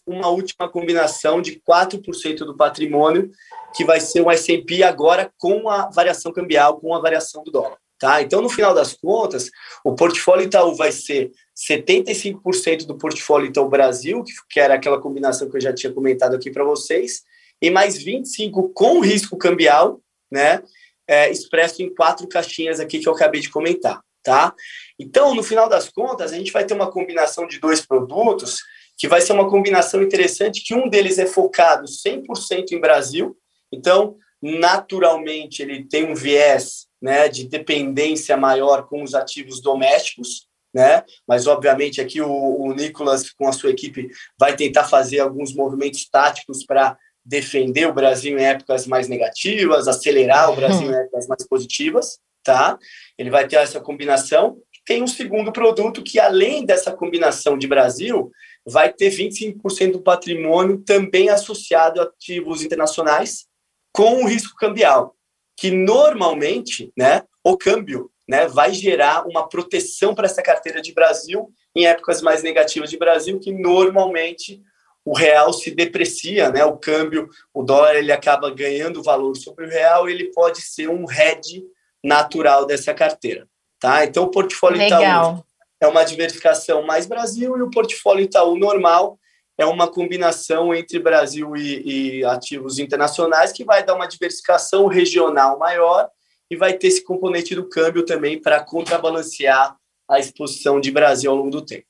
uma 0.05 0.27
última 0.27 0.67
combinação 0.67 1.41
de 1.41 1.61
4% 1.61 2.39
do 2.39 2.57
patrimônio, 2.57 3.31
que 3.73 3.85
vai 3.85 4.01
ser 4.01 4.21
um 4.21 4.29
S&P 4.29 4.83
agora 4.83 5.31
com 5.37 5.69
a 5.69 5.89
variação 5.89 6.33
cambial, 6.33 6.79
com 6.79 6.93
a 6.93 6.99
variação 6.99 7.41
do 7.43 7.51
dólar. 7.51 7.77
Tá? 7.97 8.21
Então, 8.21 8.41
no 8.41 8.49
final 8.49 8.73
das 8.73 8.93
contas, 8.93 9.49
o 9.83 9.95
portfólio 9.95 10.45
Itaú 10.45 10.75
vai 10.75 10.91
ser 10.91 11.31
75% 11.55 12.85
do 12.85 12.97
portfólio 12.97 13.47
Itaú 13.47 13.69
Brasil, 13.69 14.23
que 14.49 14.59
era 14.59 14.75
aquela 14.75 14.99
combinação 14.99 15.49
que 15.49 15.55
eu 15.55 15.61
já 15.61 15.73
tinha 15.73 15.91
comentado 15.93 16.35
aqui 16.35 16.51
para 16.51 16.63
vocês, 16.63 17.23
e 17.61 17.69
mais 17.69 17.97
25% 18.03 18.71
com 18.73 18.99
risco 18.99 19.37
cambial, 19.37 20.01
né? 20.29 20.61
É, 21.07 21.31
expresso 21.31 21.81
em 21.81 21.93
quatro 21.95 22.27
caixinhas 22.27 22.81
aqui 22.81 22.99
que 22.99 23.07
eu 23.07 23.13
acabei 23.13 23.39
de 23.39 23.49
comentar. 23.49 24.01
Tá? 24.21 24.53
Então, 24.99 25.33
no 25.33 25.41
final 25.41 25.69
das 25.69 25.87
contas, 25.87 26.33
a 26.33 26.35
gente 26.35 26.51
vai 26.51 26.65
ter 26.65 26.73
uma 26.73 26.91
combinação 26.91 27.47
de 27.47 27.59
dois 27.59 27.79
produtos 27.85 28.59
que 28.97 29.07
vai 29.07 29.21
ser 29.21 29.33
uma 29.33 29.49
combinação 29.49 30.01
interessante, 30.01 30.63
que 30.63 30.73
um 30.73 30.89
deles 30.89 31.17
é 31.19 31.25
focado 31.25 31.85
100% 31.85 32.71
em 32.71 32.79
Brasil, 32.79 33.37
então, 33.71 34.15
naturalmente, 34.41 35.61
ele 35.61 35.85
tem 35.85 36.05
um 36.05 36.15
viés 36.15 36.87
né, 37.01 37.27
de 37.27 37.47
dependência 37.47 38.35
maior 38.35 38.87
com 38.87 39.03
os 39.03 39.13
ativos 39.13 39.61
domésticos, 39.61 40.47
né? 40.73 41.03
Mas 41.27 41.47
obviamente 41.47 42.01
aqui 42.01 42.21
o, 42.21 42.29
o 42.29 42.73
Nicolas 42.73 43.31
com 43.31 43.47
a 43.47 43.51
sua 43.51 43.71
equipe 43.71 44.09
vai 44.37 44.55
tentar 44.55 44.83
fazer 44.83 45.19
alguns 45.19 45.53
movimentos 45.53 46.07
táticos 46.09 46.65
para 46.65 46.97
defender 47.25 47.87
o 47.87 47.93
Brasil 47.93 48.37
em 48.37 48.43
épocas 48.43 48.87
mais 48.87 49.07
negativas, 49.07 49.87
acelerar 49.87 50.51
o 50.51 50.55
Brasil 50.55 50.89
em 50.89 50.95
épocas 50.95 51.27
mais 51.27 51.47
positivas, 51.47 52.19
tá? 52.43 52.77
Ele 53.17 53.29
vai 53.29 53.47
ter 53.47 53.57
essa 53.57 53.79
combinação. 53.79 54.57
Tem 54.87 55.03
um 55.03 55.07
segundo 55.07 55.51
produto 55.51 56.01
que 56.01 56.17
além 56.17 56.65
dessa 56.65 56.93
combinação 56.93 57.57
de 57.57 57.67
Brasil, 57.67 58.31
vai 58.65 58.91
ter 58.91 59.11
25% 59.11 59.91
do 59.91 60.01
patrimônio 60.01 60.77
também 60.77 61.27
associado 61.27 61.99
a 61.99 62.05
ativos 62.05 62.63
internacionais 62.63 63.45
com 63.91 64.23
o 64.23 64.27
risco 64.27 64.55
cambial, 64.55 65.13
que 65.57 65.69
normalmente, 65.71 66.89
né, 66.97 67.23
o 67.43 67.57
câmbio 67.57 68.09
né, 68.25 68.47
vai 68.47 68.73
gerar 68.73 69.27
uma 69.27 69.49
proteção 69.49 70.15
para 70.15 70.25
essa 70.25 70.41
carteira 70.41 70.81
de 70.81 70.93
Brasil 70.93 71.49
em 71.75 71.85
épocas 71.85 72.21
mais 72.21 72.41
negativas 72.41 72.89
de 72.89 72.97
Brasil, 72.97 73.39
que 73.39 73.51
normalmente 73.51 74.61
o 75.03 75.13
real 75.13 75.51
se 75.51 75.69
deprecia, 75.69 76.49
né, 76.49 76.63
o 76.63 76.77
câmbio, 76.77 77.29
o 77.53 77.61
dólar 77.61 77.95
ele 77.95 78.11
acaba 78.11 78.49
ganhando 78.51 79.03
valor 79.03 79.35
sobre 79.35 79.65
o 79.65 79.69
real, 79.69 80.09
ele 80.09 80.31
pode 80.31 80.61
ser 80.61 80.87
um 80.87 81.05
hedge 81.11 81.65
natural 82.01 82.65
dessa 82.65 82.93
carteira, 82.93 83.47
tá? 83.79 84.05
Então 84.05 84.23
o 84.23 84.31
portfólio 84.31 84.77
Legal. 84.77 85.01
Itaú 85.01 85.43
é 85.79 85.87
uma 85.87 86.03
diversificação 86.03 86.81
mais 86.83 87.05
Brasil 87.05 87.57
e 87.57 87.61
o 87.61 87.69
portfólio 87.69 88.23
Itaú 88.23 88.57
normal 88.57 89.19
é 89.57 89.65
uma 89.65 89.87
combinação 89.87 90.73
entre 90.73 90.99
Brasil 90.99 91.55
e, 91.55 92.19
e 92.19 92.25
ativos 92.25 92.77
internacionais 92.77 93.51
que 93.51 93.63
vai 93.63 93.83
dar 93.83 93.95
uma 93.95 94.07
diversificação 94.07 94.87
regional 94.87 95.57
maior 95.57 96.09
e 96.49 96.55
vai 96.55 96.73
ter 96.73 96.87
esse 96.87 97.03
componente 97.03 97.55
do 97.55 97.67
câmbio 97.67 98.05
também 98.05 98.39
para 98.39 98.63
contrabalancear 98.63 99.75
a 100.09 100.19
exposição 100.19 100.79
de 100.79 100.91
Brasil 100.91 101.29
ao 101.29 101.37
longo 101.37 101.49
do 101.49 101.65
tempo. 101.65 101.85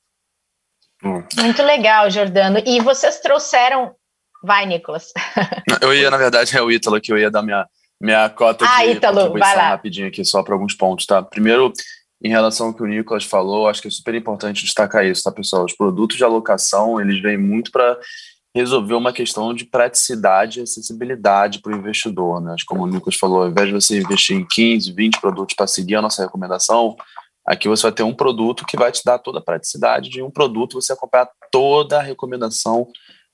Muito 1.02 1.62
legal, 1.62 2.10
Jordano. 2.10 2.60
E 2.66 2.80
vocês 2.80 3.20
trouxeram. 3.20 3.94
Vai, 4.42 4.66
Nicolas. 4.66 5.12
Eu 5.80 5.94
ia, 5.94 6.10
na 6.10 6.16
verdade, 6.16 6.56
é 6.56 6.62
o 6.62 6.70
Ítalo 6.70 7.00
que 7.00 7.12
eu 7.12 7.18
ia 7.18 7.30
dar 7.30 7.42
minha, 7.42 7.66
minha 8.00 8.28
cota 8.28 8.64
ah, 8.64 8.84
de 8.84 9.00
vai 9.38 9.56
lá. 9.56 9.68
rapidinho 9.70 10.08
aqui, 10.08 10.24
só 10.24 10.42
para 10.42 10.54
alguns 10.54 10.74
pontos, 10.74 11.04
tá? 11.04 11.22
Primeiro, 11.22 11.72
em 12.22 12.28
relação 12.28 12.68
ao 12.68 12.74
que 12.74 12.82
o 12.82 12.86
Nicolas 12.86 13.24
falou, 13.24 13.68
acho 13.68 13.82
que 13.82 13.88
é 13.88 13.90
super 13.90 14.14
importante 14.14 14.64
destacar 14.64 15.04
isso, 15.04 15.22
tá, 15.22 15.32
pessoal? 15.32 15.64
Os 15.64 15.74
produtos 15.74 16.16
de 16.16 16.24
alocação, 16.24 17.00
eles 17.00 17.20
vêm 17.20 17.36
muito 17.36 17.70
para 17.70 17.98
resolver 18.54 18.94
uma 18.94 19.12
questão 19.12 19.54
de 19.54 19.64
praticidade 19.64 20.58
e 20.58 20.62
acessibilidade 20.62 21.60
para 21.60 21.72
o 21.72 21.76
investidor. 21.76 22.40
Né? 22.40 22.54
Como 22.66 22.82
o 22.82 22.86
Nicolas 22.86 23.16
falou, 23.16 23.42
ao 23.42 23.48
invés 23.48 23.68
de 23.68 23.74
você 23.74 23.98
investir 23.98 24.36
em 24.36 24.44
15, 24.44 24.92
20 24.92 25.20
produtos 25.20 25.54
para 25.54 25.66
seguir 25.66 25.96
a 25.96 26.02
nossa 26.02 26.22
recomendação, 26.22 26.96
aqui 27.46 27.68
você 27.68 27.82
vai 27.82 27.92
ter 27.92 28.02
um 28.02 28.14
produto 28.14 28.66
que 28.66 28.76
vai 28.76 28.90
te 28.90 29.02
dar 29.04 29.18
toda 29.18 29.38
a 29.38 29.42
praticidade 29.42 30.08
de 30.08 30.22
um 30.22 30.30
produto, 30.30 30.80
você 30.80 30.92
acompanhar 30.92 31.28
toda 31.52 31.98
a 31.98 32.02
recomendação 32.02 32.88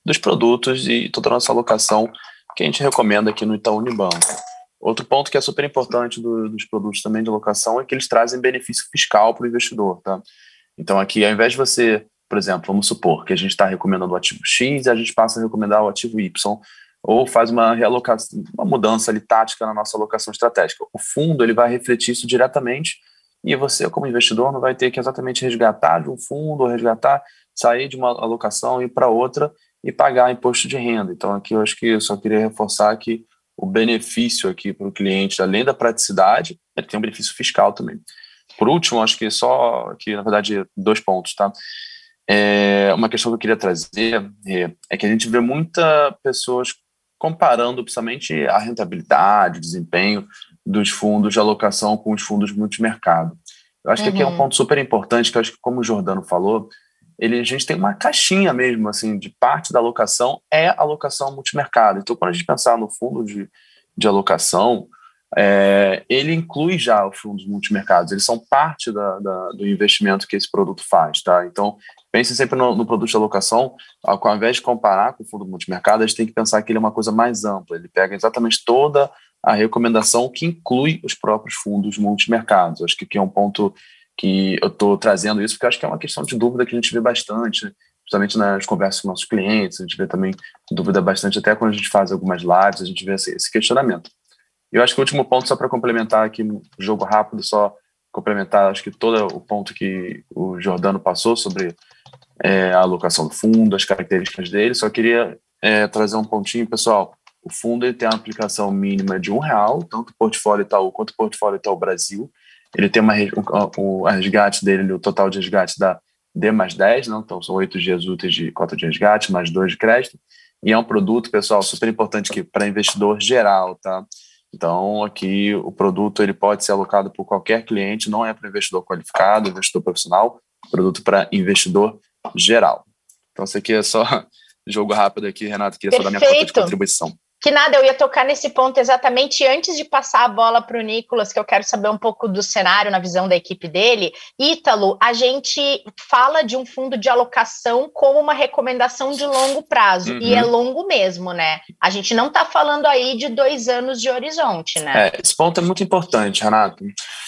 dos 0.05 0.17
produtos 0.17 0.87
e 0.87 1.09
toda 1.09 1.29
a 1.29 1.33
nossa 1.33 1.51
alocação 1.51 2.11
que 2.55 2.63
a 2.63 2.65
gente 2.65 2.83
recomenda 2.83 3.31
aqui 3.31 3.45
no 3.45 3.55
Itaú 3.55 3.77
Unibanco. 3.77 4.15
Outro 4.79 5.05
ponto 5.05 5.31
que 5.31 5.37
é 5.37 5.41
super 5.41 5.65
importante 5.65 6.21
do, 6.21 6.49
dos 6.49 6.65
produtos 6.65 7.01
também 7.01 7.23
de 7.23 7.29
alocação 7.29 7.79
é 7.79 7.85
que 7.85 7.93
eles 7.95 8.07
trazem 8.07 8.39
benefício 8.39 8.85
fiscal 8.91 9.33
para 9.33 9.45
o 9.45 9.47
investidor. 9.47 10.01
Tá? 10.01 10.21
Então, 10.77 10.99
aqui, 10.99 11.25
ao 11.25 11.31
invés 11.31 11.53
de 11.53 11.57
você 11.57 12.05
por 12.27 12.37
exemplo, 12.37 12.67
vamos 12.67 12.87
supor 12.87 13.23
que 13.23 13.33
a 13.33 13.35
gente 13.35 13.51
está 13.51 13.65
recomendando 13.65 14.13
o 14.13 14.15
ativo 14.15 14.41
X 14.43 14.85
e 14.85 14.89
a 14.89 14.95
gente 14.95 15.13
passa 15.13 15.39
a 15.39 15.43
recomendar 15.43 15.83
o 15.83 15.87
ativo 15.87 16.19
Y, 16.19 16.59
ou 17.03 17.27
faz 17.27 17.51
uma 17.51 17.75
realocação, 17.75 18.43
uma 18.57 18.65
mudança 18.65 19.11
ali 19.11 19.19
tática 19.19 19.65
na 19.65 19.73
nossa 19.73 19.95
alocação 19.95 20.31
estratégica. 20.31 20.85
O 20.91 20.99
fundo 20.99 21.43
ele 21.43 21.53
vai 21.53 21.69
refletir 21.69 22.11
isso 22.11 22.25
diretamente 22.25 22.97
e 23.43 23.55
você, 23.55 23.87
como 23.89 24.07
investidor, 24.07 24.51
não 24.51 24.59
vai 24.59 24.73
ter 24.73 24.89
que 24.89 24.99
exatamente 24.99 25.43
resgatar 25.43 25.99
de 25.99 26.09
um 26.09 26.17
fundo 26.17 26.63
ou 26.63 26.67
resgatar, 26.67 27.21
sair 27.53 27.87
de 27.87 27.95
uma 27.95 28.09
alocação 28.09 28.81
e 28.81 28.85
ir 28.85 28.89
para 28.89 29.07
outra 29.07 29.51
e 29.83 29.91
pagar 29.91 30.31
imposto 30.31 30.67
de 30.67 30.77
renda. 30.77 31.11
Então, 31.11 31.31
aqui 31.31 31.53
eu 31.53 31.61
acho 31.61 31.77
que 31.77 31.85
eu 31.85 32.01
só 32.01 32.17
queria 32.17 32.39
reforçar 32.39 32.95
que 32.97 33.23
o 33.57 33.65
benefício 33.65 34.49
aqui 34.49 34.73
para 34.73 34.87
o 34.87 34.91
cliente, 34.91 35.41
além 35.41 35.63
da 35.63 35.73
praticidade, 35.73 36.59
ele 36.75 36.87
tem 36.87 36.97
um 36.97 37.01
benefício 37.01 37.33
fiscal 37.33 37.73
também. 37.73 37.99
Por 38.57 38.67
último, 38.67 39.01
acho 39.01 39.17
que 39.17 39.29
só 39.31 39.95
que 39.99 40.15
na 40.15 40.21
verdade 40.21 40.65
dois 40.75 40.99
pontos, 40.99 41.33
tá? 41.33 41.51
É, 42.27 42.91
uma 42.95 43.09
questão 43.09 43.31
que 43.31 43.35
eu 43.35 43.39
queria 43.39 43.57
trazer 43.57 44.31
é, 44.47 44.71
é 44.89 44.97
que 44.97 45.05
a 45.05 45.09
gente 45.09 45.29
vê 45.29 45.39
muitas 45.39 46.13
pessoas 46.23 46.73
comparando 47.17 47.83
principalmente 47.83 48.45
a 48.47 48.57
rentabilidade, 48.57 49.59
o 49.59 49.61
desempenho 49.61 50.27
dos 50.65 50.89
fundos 50.89 51.33
de 51.33 51.39
alocação 51.39 51.95
com 51.95 52.13
os 52.13 52.21
fundos 52.21 52.51
multimercado. 52.51 53.37
Eu 53.83 53.91
acho 53.91 54.03
uhum. 54.03 54.09
que 54.09 54.15
aqui 54.15 54.23
é 54.23 54.25
um 54.25 54.31
uhum. 54.31 54.37
ponto 54.37 54.55
super 54.55 54.77
importante, 54.77 55.31
que 55.31 55.37
eu 55.37 55.41
acho 55.41 55.51
que, 55.51 55.59
como 55.61 55.79
o 55.79 55.83
Jordano 55.83 56.23
falou, 56.23 56.69
ele, 57.19 57.39
a 57.39 57.43
gente 57.43 57.65
tem 57.65 57.75
uma 57.75 57.93
caixinha 57.93 58.53
mesmo, 58.53 58.89
assim, 58.89 59.17
de 59.17 59.29
parte 59.39 59.71
da 59.71 59.79
alocação 59.79 60.41
é 60.51 60.69
alocação 60.77 61.33
multimercado. 61.33 61.99
Então, 61.99 62.15
quando 62.15 62.29
a 62.29 62.33
gente 62.33 62.45
pensar 62.45 62.77
no 62.77 62.89
fundo 62.89 63.23
de, 63.23 63.49
de 63.97 64.07
alocação, 64.07 64.87
é, 65.37 66.05
ele 66.07 66.33
inclui 66.33 66.77
já 66.77 67.05
os 67.05 67.17
fundos 67.17 67.45
multimercados, 67.45 68.11
eles 68.11 68.23
são 68.23 68.39
parte 68.49 68.91
da, 68.91 69.19
da, 69.19 69.49
do 69.49 69.67
investimento 69.67 70.27
que 70.27 70.35
esse 70.35 70.49
produto 70.49 70.83
faz, 70.87 71.21
tá? 71.21 71.45
Então, 71.45 71.77
pense 72.11 72.35
sempre 72.35 72.57
no, 72.57 72.75
no, 72.75 72.85
produto 72.85 73.09
de 73.09 73.17
alocação, 73.17 73.75
ao 74.03 74.35
invés 74.35 74.57
de 74.57 74.61
comparar 74.61 75.13
com 75.13 75.23
o 75.23 75.27
fundo 75.27 75.45
multimercado, 75.45 76.03
a 76.03 76.07
gente 76.07 76.15
tem 76.15 76.25
que 76.25 76.33
pensar 76.33 76.61
que 76.61 76.71
ele 76.71 76.77
é 76.77 76.79
uma 76.79 76.91
coisa 76.91 77.11
mais 77.11 77.43
ampla, 77.43 77.75
ele 77.75 77.89
pega 77.89 78.15
exatamente 78.15 78.63
toda 78.63 79.09
a 79.43 79.53
recomendação 79.53 80.29
que 80.29 80.45
inclui 80.45 80.99
os 81.03 81.13
próprios 81.13 81.55
fundos 81.55 81.97
multimercados. 81.97 82.81
Acho 82.81 82.97
que 82.97 83.05
aqui 83.05 83.17
é 83.17 83.21
um 83.21 83.29
ponto 83.29 83.73
que 84.17 84.57
eu 84.61 84.69
estou 84.69 84.97
trazendo 84.97 85.41
isso, 85.41 85.55
porque 85.55 85.67
acho 85.67 85.79
que 85.79 85.85
é 85.85 85.87
uma 85.87 85.97
questão 85.97 86.23
de 86.23 86.37
dúvida 86.37 86.65
que 86.65 86.75
a 86.75 86.79
gente 86.79 86.93
vê 86.93 87.01
bastante, 87.01 87.71
principalmente 88.01 88.37
nas 88.37 88.65
conversas 88.65 89.01
com 89.01 89.07
nossos 89.07 89.25
clientes, 89.25 89.79
a 89.79 89.83
gente 89.83 89.97
vê 89.97 90.07
também 90.07 90.33
dúvida 90.71 91.01
bastante, 91.01 91.39
até 91.39 91.55
quando 91.55 91.71
a 91.71 91.75
gente 91.75 91.89
faz 91.89 92.11
algumas 92.11 92.41
lives, 92.41 92.81
a 92.81 92.85
gente 92.85 93.03
vê 93.03 93.15
esse, 93.15 93.35
esse 93.35 93.51
questionamento. 93.51 94.09
Eu 94.71 94.83
acho 94.83 94.93
que 94.93 94.99
o 94.99 95.03
último 95.03 95.25
ponto, 95.25 95.47
só 95.47 95.55
para 95.55 95.69
complementar 95.69 96.25
aqui, 96.25 96.43
um 96.43 96.61
jogo 96.79 97.03
rápido, 97.03 97.43
só 97.43 97.73
complementar, 98.11 98.71
acho 98.71 98.83
que 98.83 98.91
todo 98.91 99.25
o 99.35 99.41
ponto 99.41 99.73
que 99.73 100.23
o 100.33 100.59
Jordano 100.61 100.99
passou 100.99 101.35
sobre 101.35 101.75
é, 102.43 102.71
a 102.71 102.79
alocação 102.79 103.27
do 103.27 103.33
fundo, 103.33 103.75
as 103.75 103.85
características 103.85 104.49
dele. 104.49 104.73
Só 104.73 104.89
queria 104.89 105.37
é, 105.61 105.87
trazer 105.87 106.15
um 106.15 106.23
pontinho, 106.23 106.67
pessoal. 106.67 107.13
O 107.43 107.51
fundo 107.51 107.85
ele 107.85 107.93
tem 107.93 108.07
uma 108.07 108.15
aplicação 108.15 108.71
mínima 108.71 109.19
de 109.19 109.31
um 109.31 109.39
real, 109.39 109.79
tanto 109.83 110.09
o 110.11 110.15
portfólio 110.17 110.63
Itaú 110.63 110.91
quanto 110.91 111.11
o 111.11 111.15
portfólio 111.15 111.57
Itaú 111.57 111.75
Brasil. 111.75 112.31
Ele 112.77 112.89
tem 112.89 113.01
uma, 113.01 113.13
o, 113.77 114.01
o 114.01 114.03
resgate 114.03 114.63
dele, 114.63 114.91
o 114.91 114.99
total 114.99 115.29
de 115.29 115.39
resgate 115.39 115.79
da 115.79 115.99
D 116.33 116.51
mais 116.51 116.73
10, 116.73 117.07
não? 117.07 117.21
então 117.21 117.41
são 117.41 117.55
oito 117.55 117.79
dias 117.79 118.05
úteis 118.05 118.33
de 118.33 118.51
cota 118.51 118.75
de 118.75 118.85
resgate, 118.85 119.31
mais 119.31 119.49
dois 119.49 119.71
de 119.71 119.77
crédito. 119.77 120.19
E 120.63 120.71
é 120.71 120.77
um 120.77 120.83
produto, 120.83 121.31
pessoal, 121.31 121.61
super 121.61 121.87
importante 121.87 122.43
para 122.43 122.67
investidor 122.67 123.21
geral, 123.21 123.75
tá? 123.81 124.03
Então, 124.53 125.03
aqui 125.03 125.53
o 125.53 125.71
produto 125.71 126.23
ele 126.23 126.33
pode 126.33 126.63
ser 126.63 126.71
alocado 126.71 127.11
por 127.11 127.25
qualquer 127.25 127.65
cliente, 127.65 128.09
não 128.09 128.25
é 128.25 128.33
para 128.33 128.49
investidor 128.49 128.83
qualificado, 128.83 129.49
investidor 129.49 129.81
profissional, 129.81 130.41
produto 130.71 131.03
para 131.03 131.27
investidor 131.31 131.99
geral. 132.35 132.85
Então, 133.31 133.45
isso 133.45 133.57
aqui 133.57 133.73
é 133.73 133.83
só 133.83 134.03
jogo 134.67 134.93
rápido 134.93 135.27
aqui, 135.27 135.45
Renato, 135.45 135.77
queria 135.77 135.91
Perfeito. 135.91 136.03
só 136.03 136.19
dar 136.19 136.27
minha 136.27 136.39
conta 136.39 136.45
de 136.45 136.53
contribuição. 136.53 137.13
Que 137.45 137.51
nada, 137.51 137.77
eu 137.77 137.85
ia 137.85 137.93
tocar 137.93 138.25
nesse 138.25 138.49
ponto 138.49 138.79
exatamente 138.79 139.45
antes 139.45 139.77
de 139.77 139.83
passar 139.83 140.25
a 140.25 140.27
bola 140.27 140.63
para 140.63 140.79
o 140.79 140.81
Nicolas, 140.81 141.31
que 141.31 141.37
eu 141.37 141.45
quero 141.45 141.63
saber 141.63 141.89
um 141.89 141.97
pouco 141.97 142.27
do 142.27 142.41
cenário 142.41 142.89
na 142.89 142.97
visão 142.97 143.27
da 143.27 143.35
equipe 143.35 143.67
dele. 143.67 144.11
Ítalo, 144.39 144.97
a 144.99 145.13
gente 145.13 145.61
fala 146.09 146.41
de 146.41 146.57
um 146.57 146.65
fundo 146.65 146.97
de 146.97 147.07
alocação 147.07 147.87
como 147.93 148.19
uma 148.19 148.33
recomendação 148.33 149.11
de 149.11 149.23
longo 149.23 149.61
prazo, 149.61 150.13
uhum. 150.13 150.19
e 150.21 150.33
é 150.33 150.41
longo 150.41 150.87
mesmo, 150.87 151.33
né? 151.33 151.59
A 151.79 151.91
gente 151.91 152.15
não 152.15 152.29
está 152.29 152.45
falando 152.45 152.87
aí 152.87 153.15
de 153.15 153.29
dois 153.29 153.69
anos 153.69 154.01
de 154.01 154.09
horizonte, 154.09 154.79
né? 154.79 155.09
É, 155.09 155.21
esse 155.23 155.37
ponto 155.37 155.59
é 155.59 155.63
muito 155.63 155.83
importante, 155.83 156.43
Renato. 156.43 156.83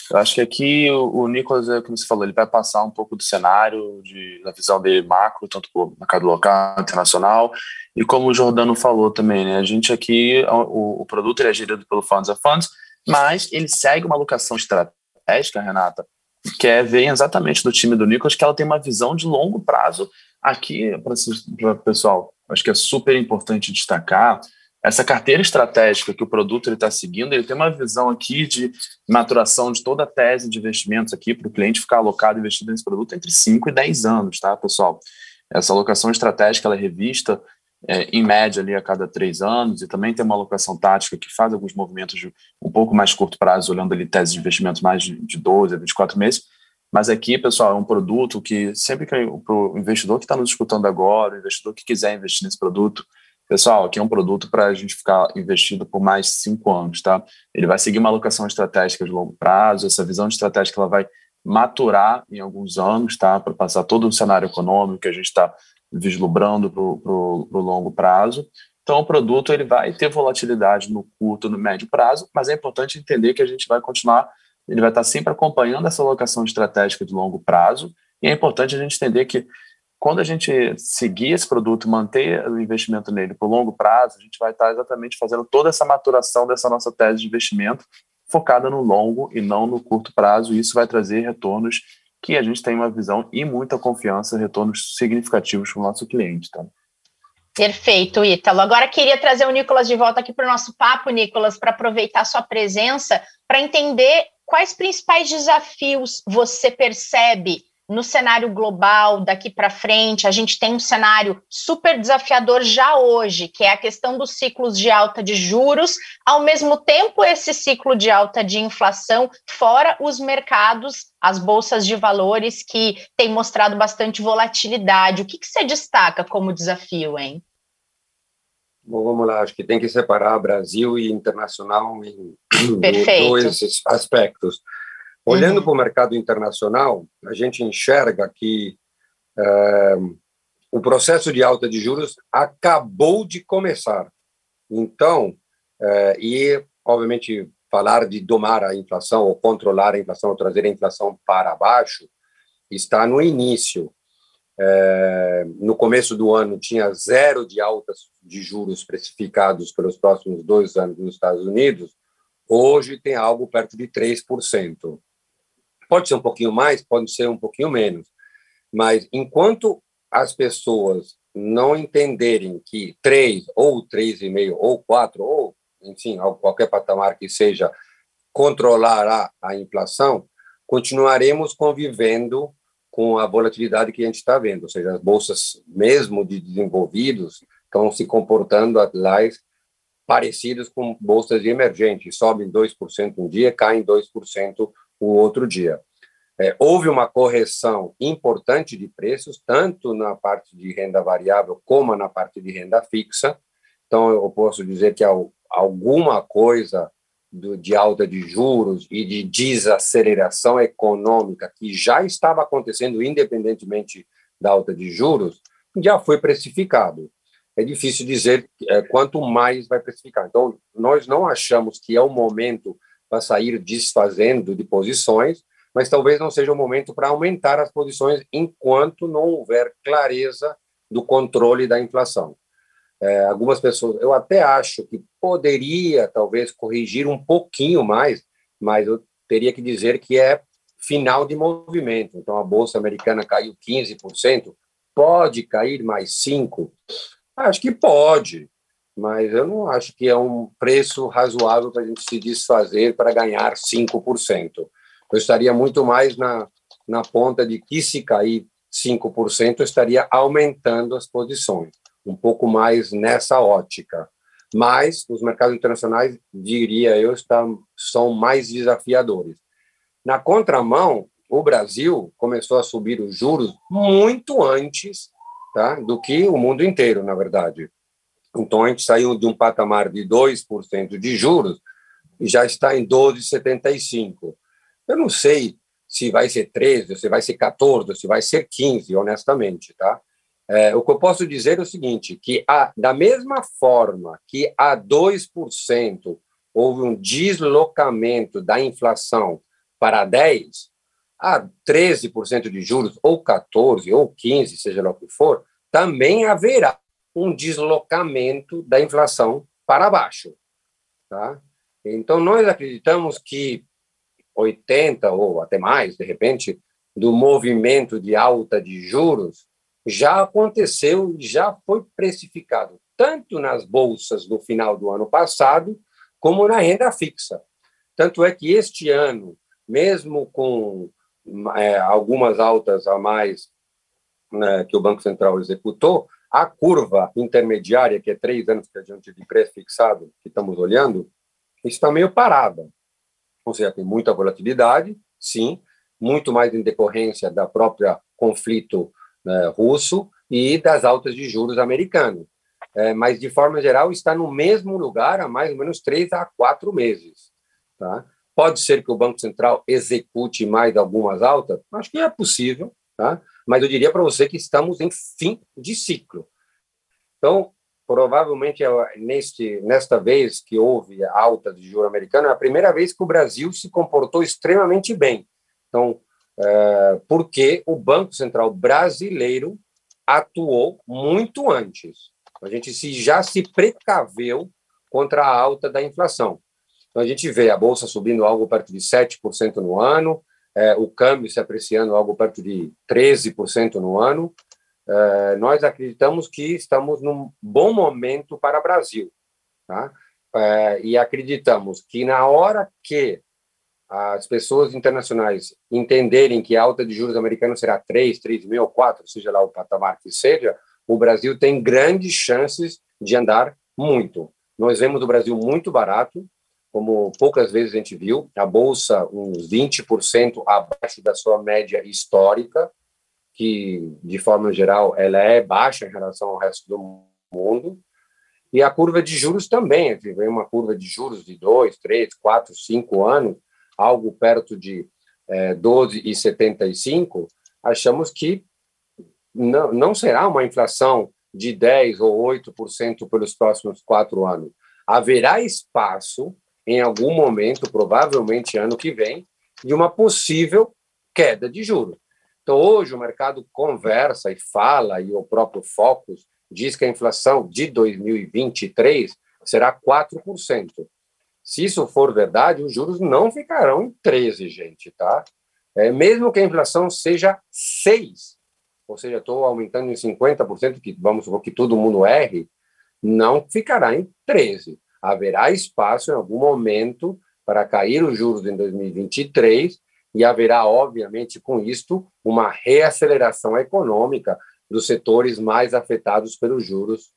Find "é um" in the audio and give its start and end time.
47.73-47.83, 53.99-54.07, 250.07-250.49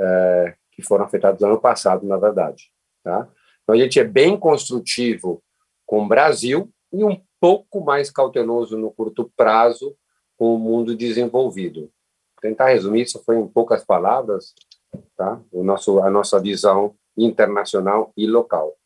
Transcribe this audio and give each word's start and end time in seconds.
é, 0.00 0.54
que 0.72 0.82
foram 0.82 1.04
afetados 1.04 1.40
no 1.40 1.48
ano 1.48 1.60
passado, 1.60 2.06
na 2.06 2.16
verdade. 2.16 2.70
Tá? 3.02 3.28
Então, 3.62 3.74
a 3.74 3.78
gente 3.78 3.98
é 3.98 4.04
bem 4.04 4.36
construtivo 4.36 5.42
com 5.86 6.04
o 6.04 6.08
Brasil 6.08 6.70
e 6.92 7.02
um 7.02 7.20
pouco 7.40 7.84
mais 7.84 8.10
cauteloso 8.10 8.76
no 8.76 8.90
curto 8.90 9.30
prazo 9.36 9.96
com 10.36 10.54
o 10.54 10.58
mundo 10.58 10.96
desenvolvido. 10.96 11.90
Tentar 12.40 12.68
resumir 12.68 13.02
isso 13.02 13.22
foi 13.24 13.38
em 13.38 13.48
poucas 13.48 13.84
palavras, 13.84 14.54
tá? 15.16 15.40
O 15.50 15.64
nosso, 15.64 15.98
a 16.00 16.10
nossa 16.10 16.38
visão 16.40 16.94
internacional 17.16 18.12
e 18.16 18.26
local. 18.26 18.76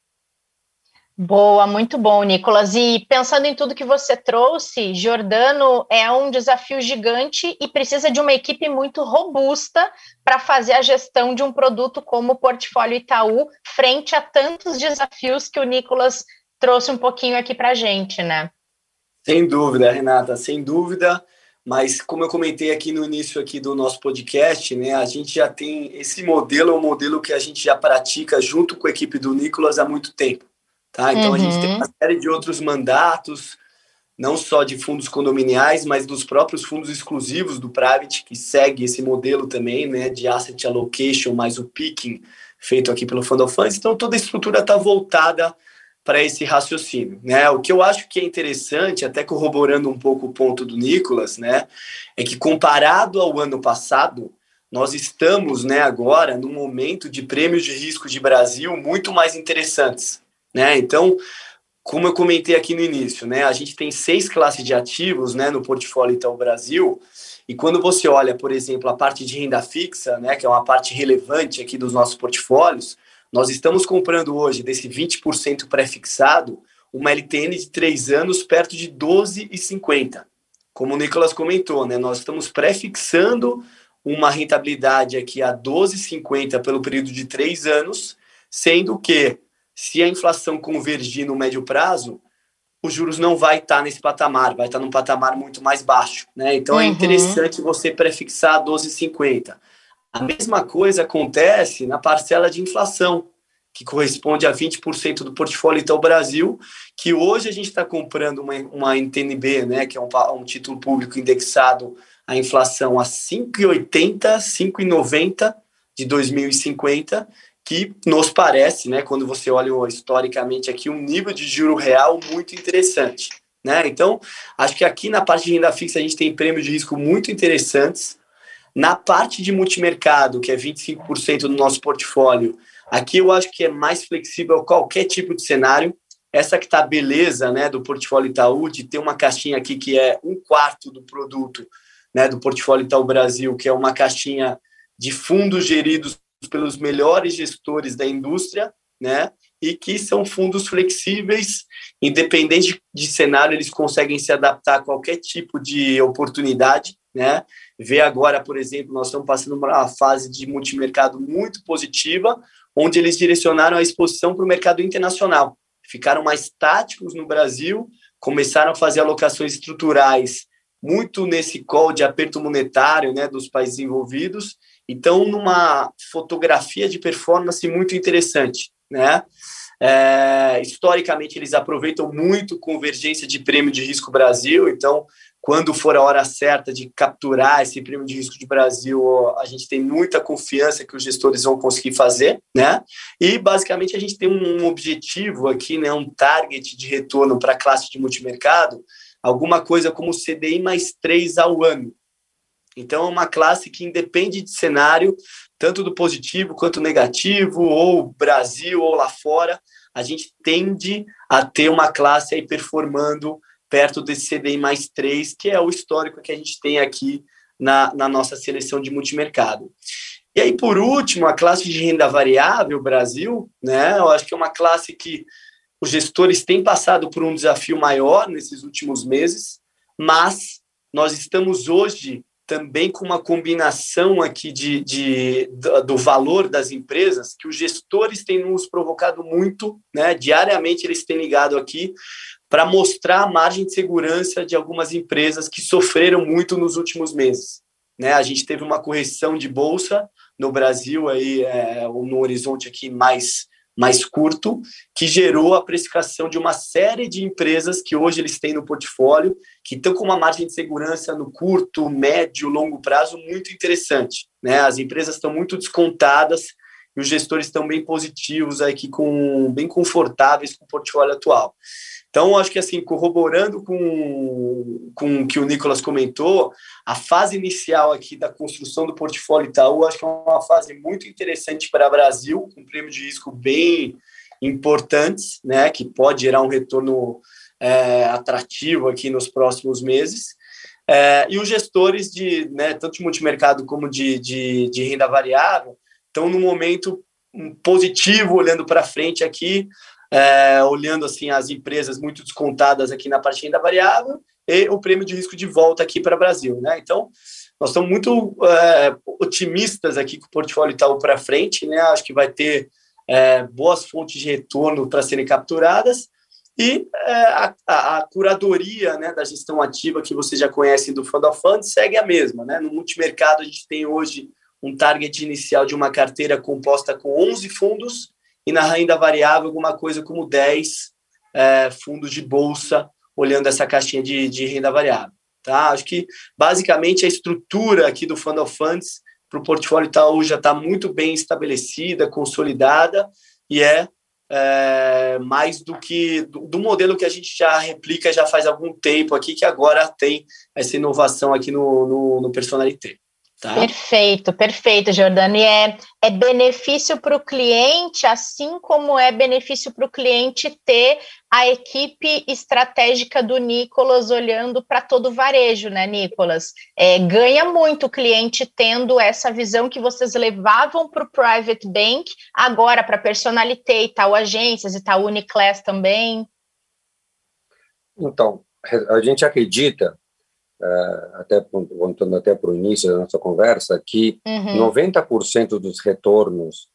Boa, 1.21 1.67
muito 1.67 1.99
bom, 1.99 2.23
Nicolas. 2.23 2.77
E 2.77 3.05
pensando 3.09 3.47
em 3.47 3.55
tudo 3.55 3.75
que 3.75 3.85
você 3.85 4.17
trouxe, 4.17 4.95
Jordano 4.95 5.85
é 5.91 6.09
um 6.12 6.31
desafio 6.31 6.81
gigante 6.81 7.59
e 7.61 7.67
precisa 7.67 8.09
de 8.09 8.21
uma 8.21 8.33
equipe 8.33 8.69
muito 8.69 9.03
robusta 9.03 9.91
para 10.25 10.38
fazer 10.38 10.75
a 10.75 10.83
gestão 10.83 11.35
de 11.35 11.43
um 11.43 11.53
produto 11.53 12.01
como 12.01 12.35
o 12.35 12.38
Portfólio 12.38 12.99
Itaú, 12.99 13.49
frente 13.67 14.14
a 14.14 14.23
tantos 14.23 14.79
desafios 14.79 15.49
que 15.49 15.59
o 15.59 15.64
Nicolas 15.64 16.25
trouxe 16.61 16.93
um 16.93 16.97
pouquinho 16.97 17.37
aqui 17.37 17.53
para 17.53 17.71
a 17.71 17.75
gente, 17.75 18.23
né? 18.23 18.51
Sem 19.27 19.49
dúvida, 19.49 19.91
Renata, 19.91 20.37
sem 20.37 20.62
dúvida. 20.62 21.21
Mas 21.68 22.00
como 22.00 22.24
eu 22.24 22.28
comentei 22.28 22.70
aqui 22.70 22.92
no 22.92 23.04
início 23.04 23.38
aqui 23.38 23.61
do 23.61 23.74
nosso 23.74 24.00
podcast, 24.00 24.74
né, 24.74 24.94
a 24.94 25.04
gente 25.04 25.35
já 25.35 25.50
tem 25.50 25.94
esse 25.94 26.22
modelo, 26.22 26.70
é 26.70 26.72
um 26.72 26.81
modelo 26.81 27.20
que 27.20 27.31
a 27.31 27.38
gente 27.38 27.62
já 27.62 27.76
pratica 27.76 28.40
junto 28.40 28.74
com 28.74 28.87
a 28.87 28.90
equipe 28.90 29.18
do 29.18 29.35
Nicolas 29.35 29.78
há 29.78 29.87
muito 29.87 30.14
tempo, 30.14 30.46
tá? 30.90 31.12
Então 31.12 31.28
uhum. 31.28 31.35
a 31.35 31.38
gente 31.38 31.61
tem 31.61 31.68
uhum. 31.68 31.76
uma 31.76 31.90
série 32.02 32.18
de 32.18 32.26
outros 32.26 32.59
mandatos, 32.59 33.59
não 34.16 34.35
só 34.35 34.64
de 34.64 34.78
fundos 34.78 35.09
condominiais, 35.09 35.85
mas 35.85 36.07
dos 36.07 36.24
próprios 36.24 36.64
fundos 36.64 36.88
exclusivos 36.88 37.61
do 37.61 37.68
private 37.68 38.24
que 38.24 38.35
segue 38.35 38.85
esse 38.85 39.02
modelo 39.02 39.46
também, 39.46 39.87
né, 39.87 40.09
de 40.09 40.26
asset 40.26 40.66
allocation 40.66 41.35
mais 41.35 41.59
o 41.59 41.64
picking 41.64 42.22
feito 42.59 42.90
aqui 42.90 43.04
pelo 43.04 43.22
Fund 43.22 43.42
of 43.42 43.54
Funds. 43.54 43.76
Então 43.76 43.94
toda 43.94 44.16
a 44.16 44.18
estrutura 44.18 44.61
está 44.61 44.78
voltada 44.78 45.54
para 46.09 46.23
esse 46.23 46.42
raciocínio, 46.42 47.21
né? 47.23 47.51
O 47.51 47.61
que 47.61 47.71
eu 47.71 47.83
acho 47.83 48.09
que 48.09 48.18
é 48.18 48.25
interessante, 48.25 49.05
até 49.05 49.23
corroborando 49.23 49.90
um 49.90 49.99
pouco 49.99 50.25
o 50.25 50.33
ponto 50.33 50.64
do 50.64 50.75
Nicolas, 50.75 51.37
né, 51.37 51.68
é 52.16 52.25
que 52.25 52.35
comparado 52.35 53.21
ao 53.21 53.38
ano 53.38 53.61
passado, 53.61 54.33
nós 54.73 54.94
estamos, 54.94 55.64
né, 55.64 55.83
agora 55.83 56.38
num 56.38 56.51
momento 56.51 57.11
de 57.11 57.21
prêmios 57.21 57.62
de 57.62 57.73
risco 57.73 58.09
de 58.09 58.18
Brasil 58.21 58.75
muito 58.75 59.12
mais 59.12 59.35
interessantes, 59.35 60.23
né? 60.55 60.79
Então, 60.79 61.14
como 61.83 62.07
eu 62.07 62.14
comentei 62.14 62.57
aqui 62.57 62.75
no 62.75 62.81
início, 62.81 63.27
né, 63.27 63.44
a 63.44 63.53
gente 63.53 63.77
tem 63.77 63.90
seis 63.90 64.31
classes 64.31 64.64
de 64.64 64.73
ativos, 64.73 65.35
né, 65.35 65.51
no 65.51 65.61
portfólio 65.61 66.14
Itaú 66.14 66.38
Brasil, 66.38 67.03
e 67.47 67.55
quando 67.55 67.83
você 67.83 68.09
olha, 68.09 68.35
por 68.35 68.51
exemplo, 68.51 68.88
a 68.88 68.97
parte 68.97 69.27
de 69.27 69.38
renda 69.38 69.61
fixa, 69.61 70.16
né, 70.16 70.37
que 70.37 70.47
é 70.47 70.49
uma 70.49 70.64
parte 70.64 70.94
relevante 70.94 71.61
aqui 71.61 71.77
dos 71.77 71.92
nossos 71.92 72.14
portfólios, 72.14 72.97
nós 73.33 73.51
estamos 73.51 73.85
comprando 73.85 74.37
hoje, 74.37 74.62
desse 74.62 74.88
20% 74.88 75.69
pré-fixado, 75.69 76.61
uma 76.93 77.11
LTN 77.11 77.57
de 77.57 77.69
3 77.69 78.11
anos 78.11 78.43
perto 78.43 78.77
de 78.77 78.91
12,50. 78.91 80.25
Como 80.73 80.95
o 80.95 80.97
Nicolas 80.97 81.33
comentou, 81.33 81.87
né, 81.87 81.99
nós 81.99 82.19
estamos 82.19 82.49
pré-fixando 82.49 83.64
uma 84.05 84.31
rentabilidade 84.31 85.17
aqui 85.17 85.43
a 85.43 85.53
12,50 85.53 86.62
pelo 86.62 86.81
período 86.81 87.12
de 87.12 87.27
3 87.27 87.67
anos, 87.67 88.17
sendo 88.51 88.99
que, 88.99 89.38
se 89.75 90.03
a 90.03 90.09
inflação 90.09 90.57
convergir 90.59 91.27
no 91.27 91.37
médio 91.37 91.62
prazo, 91.62 92.21
os 92.83 92.95
juros 92.95 93.19
não 93.19 93.37
vai 93.37 93.59
estar 93.59 93.83
nesse 93.83 94.01
patamar, 94.01 94.55
vai 94.55 94.67
estar 94.67 94.79
num 94.79 94.91
patamar 94.91 95.37
muito 95.37 95.62
mais 95.62 95.83
baixo. 95.83 96.27
Né? 96.35 96.55
Então 96.55 96.81
é 96.81 96.85
uhum. 96.85 96.91
é 96.91 96.93
interessante 96.93 97.61
você 97.61 97.91
prefixar 97.91 98.64
12,50. 98.64 99.57
A 100.12 100.23
mesma 100.23 100.64
coisa 100.64 101.03
acontece 101.03 101.87
na 101.87 101.99
parcela 101.99 102.51
de 102.51 102.62
inflação, 102.62 103.29
que 103.73 103.85
corresponde 103.85 104.47
a 104.47 104.53
20% 104.53 105.18
do 105.18 105.33
portfólio 105.33 105.81
Itaú 105.81 106.01
Brasil, 106.01 106.59
que 106.97 107.14
hoje 107.14 107.49
a 107.49 107.53
gente 107.53 107.68
está 107.68 107.85
comprando 107.85 108.40
uma, 108.40 108.55
uma 108.73 108.97
NTNB, 108.97 109.66
né, 109.66 109.87
que 109.87 109.97
é 109.97 110.01
um, 110.01 110.09
um 110.35 110.44
título 110.44 110.81
público 110.81 111.18
indexado 111.18 111.97
à 112.27 112.37
inflação 112.37 112.99
a 112.99 113.05
5,80, 113.05 114.38
5,90 114.38 115.55
de 115.97 116.05
2050, 116.07 117.29
que 117.64 117.94
nos 118.07 118.31
parece, 118.31 118.88
né, 118.88 119.03
quando 119.03 119.27
você 119.27 119.51
olha 119.51 119.71
historicamente 119.87 120.71
aqui, 120.71 120.88
um 120.90 121.01
nível 121.01 121.33
de 121.33 121.47
juro 121.47 121.75
real 121.75 122.18
muito 122.33 122.55
interessante. 122.55 123.29
Né? 123.64 123.87
Então, 123.87 124.21
acho 124.57 124.75
que 124.75 124.85
aqui 124.85 125.09
na 125.09 125.21
parte 125.21 125.44
de 125.44 125.53
renda 125.53 125.71
fixa 125.71 125.99
a 125.99 126.03
gente 126.03 126.16
tem 126.16 126.35
prêmios 126.35 126.64
de 126.64 126.73
risco 126.73 126.97
muito 126.97 127.31
interessantes. 127.31 128.17
Na 128.79 128.95
parte 128.95 129.43
de 129.43 129.51
multimercado, 129.51 130.41
que 130.41 130.53
é 130.53 130.57
25% 130.57 131.41
do 131.41 131.49
nosso 131.49 131.81
portfólio, 131.81 132.57
aqui 132.88 133.19
eu 133.19 133.33
acho 133.33 133.51
que 133.51 133.64
é 133.64 133.69
mais 133.69 134.05
flexível 134.05 134.62
qualquer 134.62 135.05
tipo 135.05 135.35
de 135.35 135.43
cenário. 135.43 135.93
Essa 136.33 136.57
que 136.57 136.69
tá 136.69 136.87
beleza, 136.87 137.51
né, 137.51 137.69
do 137.69 137.83
portfólio 137.83 138.31
Itaú, 138.31 138.71
de 138.71 138.85
ter 138.85 138.99
uma 138.99 139.17
caixinha 139.17 139.57
aqui 139.57 139.75
que 139.75 139.99
é 139.99 140.21
um 140.23 140.41
quarto 140.41 140.93
do 140.93 141.03
produto, 141.03 141.67
né, 142.14 142.29
do 142.29 142.38
portfólio 142.38 142.87
Itaú 142.87 143.03
Brasil, 143.03 143.57
que 143.57 143.69
é 143.69 143.73
uma 143.73 143.93
caixinha 143.93 144.57
de 144.97 145.11
fundos 145.11 145.67
geridos 145.67 146.17
pelos 146.49 146.77
melhores 146.77 147.35
gestores 147.35 147.97
da 147.97 148.07
indústria, 148.07 148.73
né, 149.01 149.33
e 149.61 149.75
que 149.75 149.99
são 149.99 150.25
fundos 150.25 150.69
flexíveis, 150.69 151.64
independente 152.01 152.81
de 152.95 153.09
cenário, 153.09 153.57
eles 153.57 153.71
conseguem 153.71 154.21
se 154.21 154.31
adaptar 154.31 154.77
a 154.77 154.83
qualquer 154.83 155.17
tipo 155.17 155.59
de 155.59 156.01
oportunidade, 156.01 156.97
né? 157.12 157.45
Ver 157.79 158.01
agora, 158.01 158.43
por 158.43 158.57
exemplo, 158.57 158.93
nós 158.93 159.09
estamos 159.09 159.27
passando 159.27 159.57
uma 159.57 159.88
fase 159.88 160.31
de 160.31 160.47
multimercado 160.47 161.21
muito 161.21 161.62
positiva, 161.64 162.41
onde 162.75 162.99
eles 162.99 163.17
direcionaram 163.17 163.77
a 163.77 163.83
exposição 163.83 164.35
para 164.35 164.45
o 164.45 164.49
mercado 164.49 164.83
internacional. 164.83 165.57
Ficaram 165.87 166.23
mais 166.23 166.51
táticos 166.59 167.14
no 167.14 167.27
Brasil, 167.27 167.88
começaram 168.19 168.73
a 168.73 168.75
fazer 168.75 169.01
alocações 169.01 169.55
estruturais 169.55 170.47
muito 170.83 171.27
nesse 171.27 171.64
call 171.64 171.93
de 171.93 172.05
aperto 172.05 172.41
monetário, 172.41 173.12
né, 173.12 173.27
dos 173.27 173.49
países 173.49 173.79
envolvidos. 173.79 174.57
Então, 174.88 175.25
numa 175.25 175.93
fotografia 176.11 176.88
de 176.88 176.99
performance 176.99 177.67
muito 177.69 177.95
interessante 177.95 178.71
né? 178.91 179.23
É, 179.81 180.61
historicamente, 180.61 181.38
eles 181.38 181.55
aproveitam 181.55 182.11
muito 182.12 182.59
convergência 182.59 183.29
de 183.29 183.38
prêmio 183.38 183.71
de 183.71 183.85
risco 183.85 184.11
Brasil, 184.11 184.69
então, 184.69 185.07
quando 185.49 185.73
for 185.73 185.97
a 185.97 186.03
hora 186.03 186.27
certa 186.27 186.75
de 186.75 186.93
capturar 186.95 187.63
esse 187.63 187.81
prêmio 187.81 188.05
de 188.05 188.13
risco 188.13 188.39
de 188.39 188.45
Brasil, 188.45 189.35
a 189.39 189.47
gente 189.47 189.67
tem 189.67 189.81
muita 189.81 190.21
confiança 190.21 190.85
que 190.85 190.95
os 190.95 191.03
gestores 191.03 191.45
vão 191.45 191.59
conseguir 191.59 191.95
fazer, 191.95 192.43
né? 192.55 192.85
E, 193.19 193.39
basicamente, 193.39 193.97
a 193.97 193.99
gente 193.99 194.19
tem 194.19 194.29
um 194.29 194.67
objetivo 194.67 195.49
aqui, 195.49 195.79
né, 195.79 195.91
um 195.91 196.07
target 196.11 196.77
de 196.77 196.87
retorno 196.87 197.39
para 197.39 197.55
a 197.55 197.59
classe 197.59 197.91
de 197.91 197.99
multimercado, 197.99 198.85
alguma 199.23 199.63
coisa 199.63 199.91
como 199.91 200.13
CDI 200.13 200.61
mais 200.61 200.93
3 201.01 201.39
ao 201.39 201.65
ano. 201.65 201.95
Então, 202.77 203.07
é 203.07 203.09
uma 203.09 203.27
classe 203.27 203.71
que 203.71 203.87
independe 203.87 204.43
de 204.43 204.51
cenário, 204.51 205.17
tanto 205.59 205.83
do 205.83 205.95
positivo 205.95 206.55
quanto 206.55 206.79
negativo, 206.79 207.63
ou 207.63 208.15
Brasil 208.19 208.83
ou 208.83 208.95
lá 208.95 209.09
fora, 209.09 209.59
a 209.95 210.03
gente 210.03 210.31
tende 210.45 211.07
a 211.27 211.43
ter 211.43 211.71
uma 211.71 211.91
classe 211.91 212.35
aí 212.35 212.47
performando 212.47 213.41
perto 213.68 214.02
desse 214.02 214.28
CDI 214.28 214.57
mais 214.57 214.88
3, 214.88 215.35
que 215.38 215.50
é 215.50 215.61
o 215.61 215.68
histórico 215.68 216.20
que 216.20 216.33
a 216.33 216.37
gente 216.37 216.59
tem 216.61 216.78
aqui 216.78 217.24
na, 217.59 217.92
na 217.94 218.09
nossa 218.09 218.37
seleção 218.37 218.81
de 218.81 218.90
multimercado. 218.90 219.72
E 220.35 220.40
aí, 220.40 220.57
por 220.57 220.78
último, 220.78 221.26
a 221.26 221.33
classe 221.33 221.64
de 221.64 221.85
renda 221.85 222.09
variável 222.09 222.81
Brasil, 222.81 223.50
né? 223.62 223.98
Eu 223.98 224.09
acho 224.09 224.24
que 224.24 224.33
é 224.33 224.37
uma 224.37 224.50
classe 224.50 224.92
que 224.92 225.26
os 225.81 225.90
gestores 225.90 226.44
têm 226.44 226.62
passado 226.62 227.11
por 227.11 227.22
um 227.22 227.35
desafio 227.35 227.78
maior 227.78 228.28
nesses 228.28 228.62
últimos 228.62 229.04
meses, 229.04 229.61
mas 229.98 230.61
nós 230.92 231.12
estamos 231.12 231.68
hoje 231.68 232.24
também 232.46 232.90
com 232.90 233.04
uma 233.04 233.18
combinação 233.18 234.22
aqui 234.22 234.50
de, 234.50 234.81
de, 234.81 235.50
do 235.85 235.98
valor 235.98 236.48
das 236.48 236.70
empresas 236.70 237.37
que 237.38 237.46
os 237.46 237.54
gestores 237.54 238.24
têm 238.24 238.42
nos 238.42 238.66
provocado 238.66 239.22
muito, 239.22 239.78
né? 239.94 240.14
Diariamente 240.14 240.87
eles 240.87 241.04
têm 241.04 241.18
ligado 241.18 241.59
aqui 241.59 241.92
para 242.49 242.65
mostrar 242.65 243.23
a 243.23 243.31
margem 243.31 243.65
de 243.65 243.73
segurança 243.73 244.45
de 244.45 244.57
algumas 244.57 244.93
empresas 244.93 245.49
que 245.49 245.61
sofreram 245.61 246.25
muito 246.25 246.57
nos 246.57 246.77
últimos 246.77 247.15
meses. 247.15 247.61
Né? 247.99 248.13
A 248.13 248.23
gente 248.23 248.47
teve 248.47 248.63
uma 248.63 248.81
correção 248.81 249.37
de 249.37 249.49
bolsa 249.49 250.09
no 250.39 250.53
Brasil 250.53 251.09
aí 251.09 251.43
é, 251.43 251.87
no 251.87 252.19
horizonte 252.19 252.69
aqui 252.69 252.89
mais 252.89 253.47
mais 253.79 254.05
curto, 254.05 254.61
que 254.93 255.07
gerou 255.07 255.55
a 255.55 255.65
precificação 255.65 256.29
de 256.29 256.37
uma 256.37 256.53
série 256.53 257.09
de 257.09 257.23
empresas 257.23 257.81
que 257.81 257.95
hoje 257.95 258.21
eles 258.21 258.37
têm 258.41 258.53
no 258.53 258.65
portfólio, 258.65 259.37
que 259.65 259.77
estão 259.77 259.95
com 259.95 260.03
uma 260.03 260.19
margem 260.19 260.49
de 260.49 260.53
segurança 260.53 261.15
no 261.15 261.31
curto, 261.31 261.89
médio, 261.89 262.49
longo 262.49 262.83
prazo 262.83 263.17
muito 263.19 263.53
interessante. 263.53 264.27
Né? 264.43 264.59
As 264.59 264.79
empresas 264.79 265.15
estão 265.15 265.33
muito 265.33 265.57
descontadas 265.57 266.47
e 266.97 267.01
os 267.01 267.07
gestores 267.07 267.47
estão 267.47 267.69
bem 267.69 267.85
positivos 267.85 268.61
aqui, 268.61 268.89
com, 268.89 269.53
bem 269.53 269.69
confortáveis 269.69 270.57
com 270.57 270.65
o 270.65 270.69
portfólio 270.69 271.15
atual. 271.15 271.55
Então, 272.11 272.38
acho 272.38 272.51
que 272.51 272.59
assim, 272.59 272.81
corroborando 272.81 273.62
com, 273.62 274.90
com 274.94 275.23
o 275.23 275.27
que 275.27 275.38
o 275.38 275.44
Nicolas 275.44 275.81
comentou, 275.81 276.53
a 276.85 276.94
fase 276.94 277.37
inicial 277.37 277.92
aqui 277.92 278.16
da 278.16 278.31
construção 278.31 278.87
do 278.87 278.94
portfólio 278.94 279.51
Itaú, 279.51 279.85
acho 279.85 279.99
que 279.99 280.05
é 280.05 280.09
uma 280.09 280.40
fase 280.40 280.75
muito 280.75 281.07
interessante 281.07 281.71
para 281.71 281.87
o 281.87 281.90
Brasil, 281.90 282.49
com 282.55 282.64
prêmio 282.64 282.90
de 282.90 283.05
risco 283.05 283.31
bem 283.31 283.99
importantes, 284.40 285.40
né, 285.44 285.68
que 285.68 285.85
pode 285.85 286.23
gerar 286.23 286.42
um 286.42 286.49
retorno 286.49 287.21
é, 287.61 288.05
atrativo 288.05 288.88
aqui 288.88 289.11
nos 289.11 289.29
próximos 289.29 289.83
meses. 289.83 290.37
É, 290.88 291.27
e 291.29 291.38
os 291.38 291.49
gestores 291.49 292.11
de, 292.11 292.49
né, 292.51 292.73
tanto 292.73 292.94
de 292.94 293.03
multimercado 293.03 293.66
como 293.66 293.90
de, 293.90 294.18
de, 294.18 294.71
de 294.71 294.85
renda 294.85 295.07
variável, 295.07 295.77
estão 296.07 296.31
num 296.31 296.40
momento 296.40 297.05
positivo, 297.62 298.35
olhando 298.35 298.64
para 298.64 298.83
frente 298.83 299.23
aqui, 299.23 299.68
é, 300.11 300.62
olhando 300.64 301.05
assim 301.05 301.31
as 301.31 301.51
empresas 301.51 301.99
muito 301.99 302.23
descontadas 302.23 302.90
aqui 302.90 303.09
na 303.09 303.18
parte 303.18 303.49
da 303.51 303.59
variável 303.59 304.21
e 304.47 304.68
o 304.68 304.81
prêmio 304.81 305.05
de 305.05 305.14
risco 305.14 305.37
de 305.37 305.47
volta 305.47 305.83
aqui 305.83 306.01
para 306.01 306.16
o 306.16 306.18
Brasil, 306.18 306.59
né? 306.61 306.79
Então, 306.79 307.11
nós 307.61 307.71
estamos 307.71 307.90
muito 307.90 308.35
é, 308.42 308.97
otimistas 309.21 309.99
aqui 309.99 310.18
com 310.18 310.27
o 310.27 310.31
portfólio 310.31 310.73
Itaú 310.73 310.99
para 310.99 311.18
frente, 311.18 311.66
né? 311.66 311.79
Acho 311.81 312.05
que 312.05 312.14
vai 312.14 312.31
ter 312.31 312.71
é, 313.07 313.42
boas 313.44 313.85
fontes 313.85 314.21
de 314.21 314.31
retorno 314.31 314.88
para 314.88 315.03
serem 315.03 315.27
capturadas 315.27 316.09
e 316.59 316.88
é, 317.07 317.12
a, 317.12 317.55
a, 317.66 317.99
a, 317.99 318.07
curadoria 318.11 318.99
né, 318.99 319.12
da 319.12 319.25
gestão 319.25 319.62
ativa 319.62 320.03
que 320.03 320.14
vocês 320.14 320.40
já 320.40 320.49
conhecem 320.49 320.92
do 320.92 321.05
Fund 321.05 321.25
of 321.25 321.40
Funds 321.40 321.73
segue 321.73 321.97
a 321.97 322.05
mesma, 322.05 322.44
né? 322.44 322.59
No 322.59 322.73
multimercado 322.73 323.42
a 323.42 323.44
gente 323.44 323.66
tem 323.68 323.87
hoje 323.87 324.31
um 324.62 324.77
target 324.77 325.25
inicial 325.25 325.64
de 325.64 325.75
uma 325.75 325.90
carteira 325.90 326.40
composta 326.40 326.97
com 326.97 327.16
11 327.31 327.49
fundos 327.51 328.12
e 328.49 328.53
na 328.53 328.63
renda 328.63 328.97
variável 328.97 329.49
alguma 329.49 329.77
coisa 329.77 330.03
como 330.03 330.27
10 330.27 330.91
é, 331.35 331.71
fundos 331.71 332.11
de 332.11 332.23
bolsa, 332.23 332.89
olhando 333.15 333.47
essa 333.47 333.67
caixinha 333.67 334.03
de, 334.03 334.27
de 334.27 334.47
renda 334.47 334.71
variável. 334.71 335.13
Tá? 335.43 335.69
Acho 335.69 335.85
que 335.85 336.07
basicamente 336.35 337.05
a 337.05 337.09
estrutura 337.09 337.87
aqui 337.87 338.07
do 338.07 338.17
Fund 338.17 338.39
of 338.39 338.57
Funds 338.57 339.03
para 339.29 339.39
o 339.39 339.43
portfólio 339.43 339.89
Itaú 339.89 340.25
já 340.25 340.37
está 340.37 340.55
muito 340.55 340.95
bem 340.95 341.13
estabelecida, 341.13 342.09
consolidada 342.09 343.07
e 343.51 343.63
é, 343.63 343.87
é 344.31 345.19
mais 345.19 345.63
do 345.63 345.79
que 345.79 346.23
do, 346.23 346.47
do, 346.47 346.59
modelo 346.59 346.97
que 346.97 347.05
a 347.05 347.11
gente 347.11 347.37
já 347.37 347.59
replica 347.59 348.11
já 348.15 348.25
faz 348.25 348.47
algum 348.47 348.73
tempo 348.73 349.15
aqui, 349.15 349.35
que 349.35 349.45
agora 349.45 349.87
tem 349.99 350.25
essa 350.55 350.75
inovação 350.75 351.35
aqui 351.35 351.51
no, 351.51 351.87
no, 351.87 352.21
no 352.23 352.33
Personalité. 352.33 352.99
Tá? 353.40 353.55
Perfeito, 353.55 354.33
perfeito, 354.33 354.92
Jordani. 354.92 355.42
É, 355.42 355.79
é 356.03 356.11
benefício 356.11 357.01
para 357.01 357.14
o 357.14 357.20
cliente, 357.20 358.05
assim 358.05 358.59
como 358.59 358.98
é 358.98 359.12
benefício 359.12 359.72
para 359.72 359.87
o 359.87 359.90
cliente 359.90 360.59
ter 360.64 360.98
a 361.31 361.46
equipe 361.46 362.24
estratégica 362.27 363.22
do 363.22 363.38
Nicolas 363.38 364.11
olhando 364.11 364.64
para 364.64 364.81
todo 364.81 365.07
o 365.07 365.14
varejo, 365.14 365.70
né, 365.70 365.87
Nicolas? 365.87 366.53
É, 366.77 366.98
ganha 366.98 367.44
muito 367.44 367.87
o 367.87 367.90
cliente 367.90 368.44
tendo 368.44 368.98
essa 368.98 369.31
visão 369.31 369.68
que 369.68 369.79
vocês 369.79 370.14
levavam 370.14 370.90
para 370.90 371.05
o 371.05 371.11
Private 371.11 371.68
Bank, 371.68 372.11
agora 372.35 372.83
para 372.83 372.98
Personalité 372.98 373.85
e 373.85 373.94
tal 373.94 374.16
agências 374.16 374.74
e 374.74 374.83
tal 374.83 375.05
Uniclass 375.05 375.62
também. 375.62 376.27
Então, 377.96 378.42
a 378.90 379.01
gente 379.01 379.24
acredita 379.24 379.96
até 381.14 381.44
voltando 381.51 382.16
até 382.16 382.35
para 382.35 382.51
o 382.51 382.55
início 382.55 382.90
da 382.90 382.99
nossa 382.99 383.18
conversa, 383.18 383.81
que 383.85 384.21
uhum. 384.27 384.71
90% 384.71 385.59
dos 385.59 385.81
retornos 385.81 386.68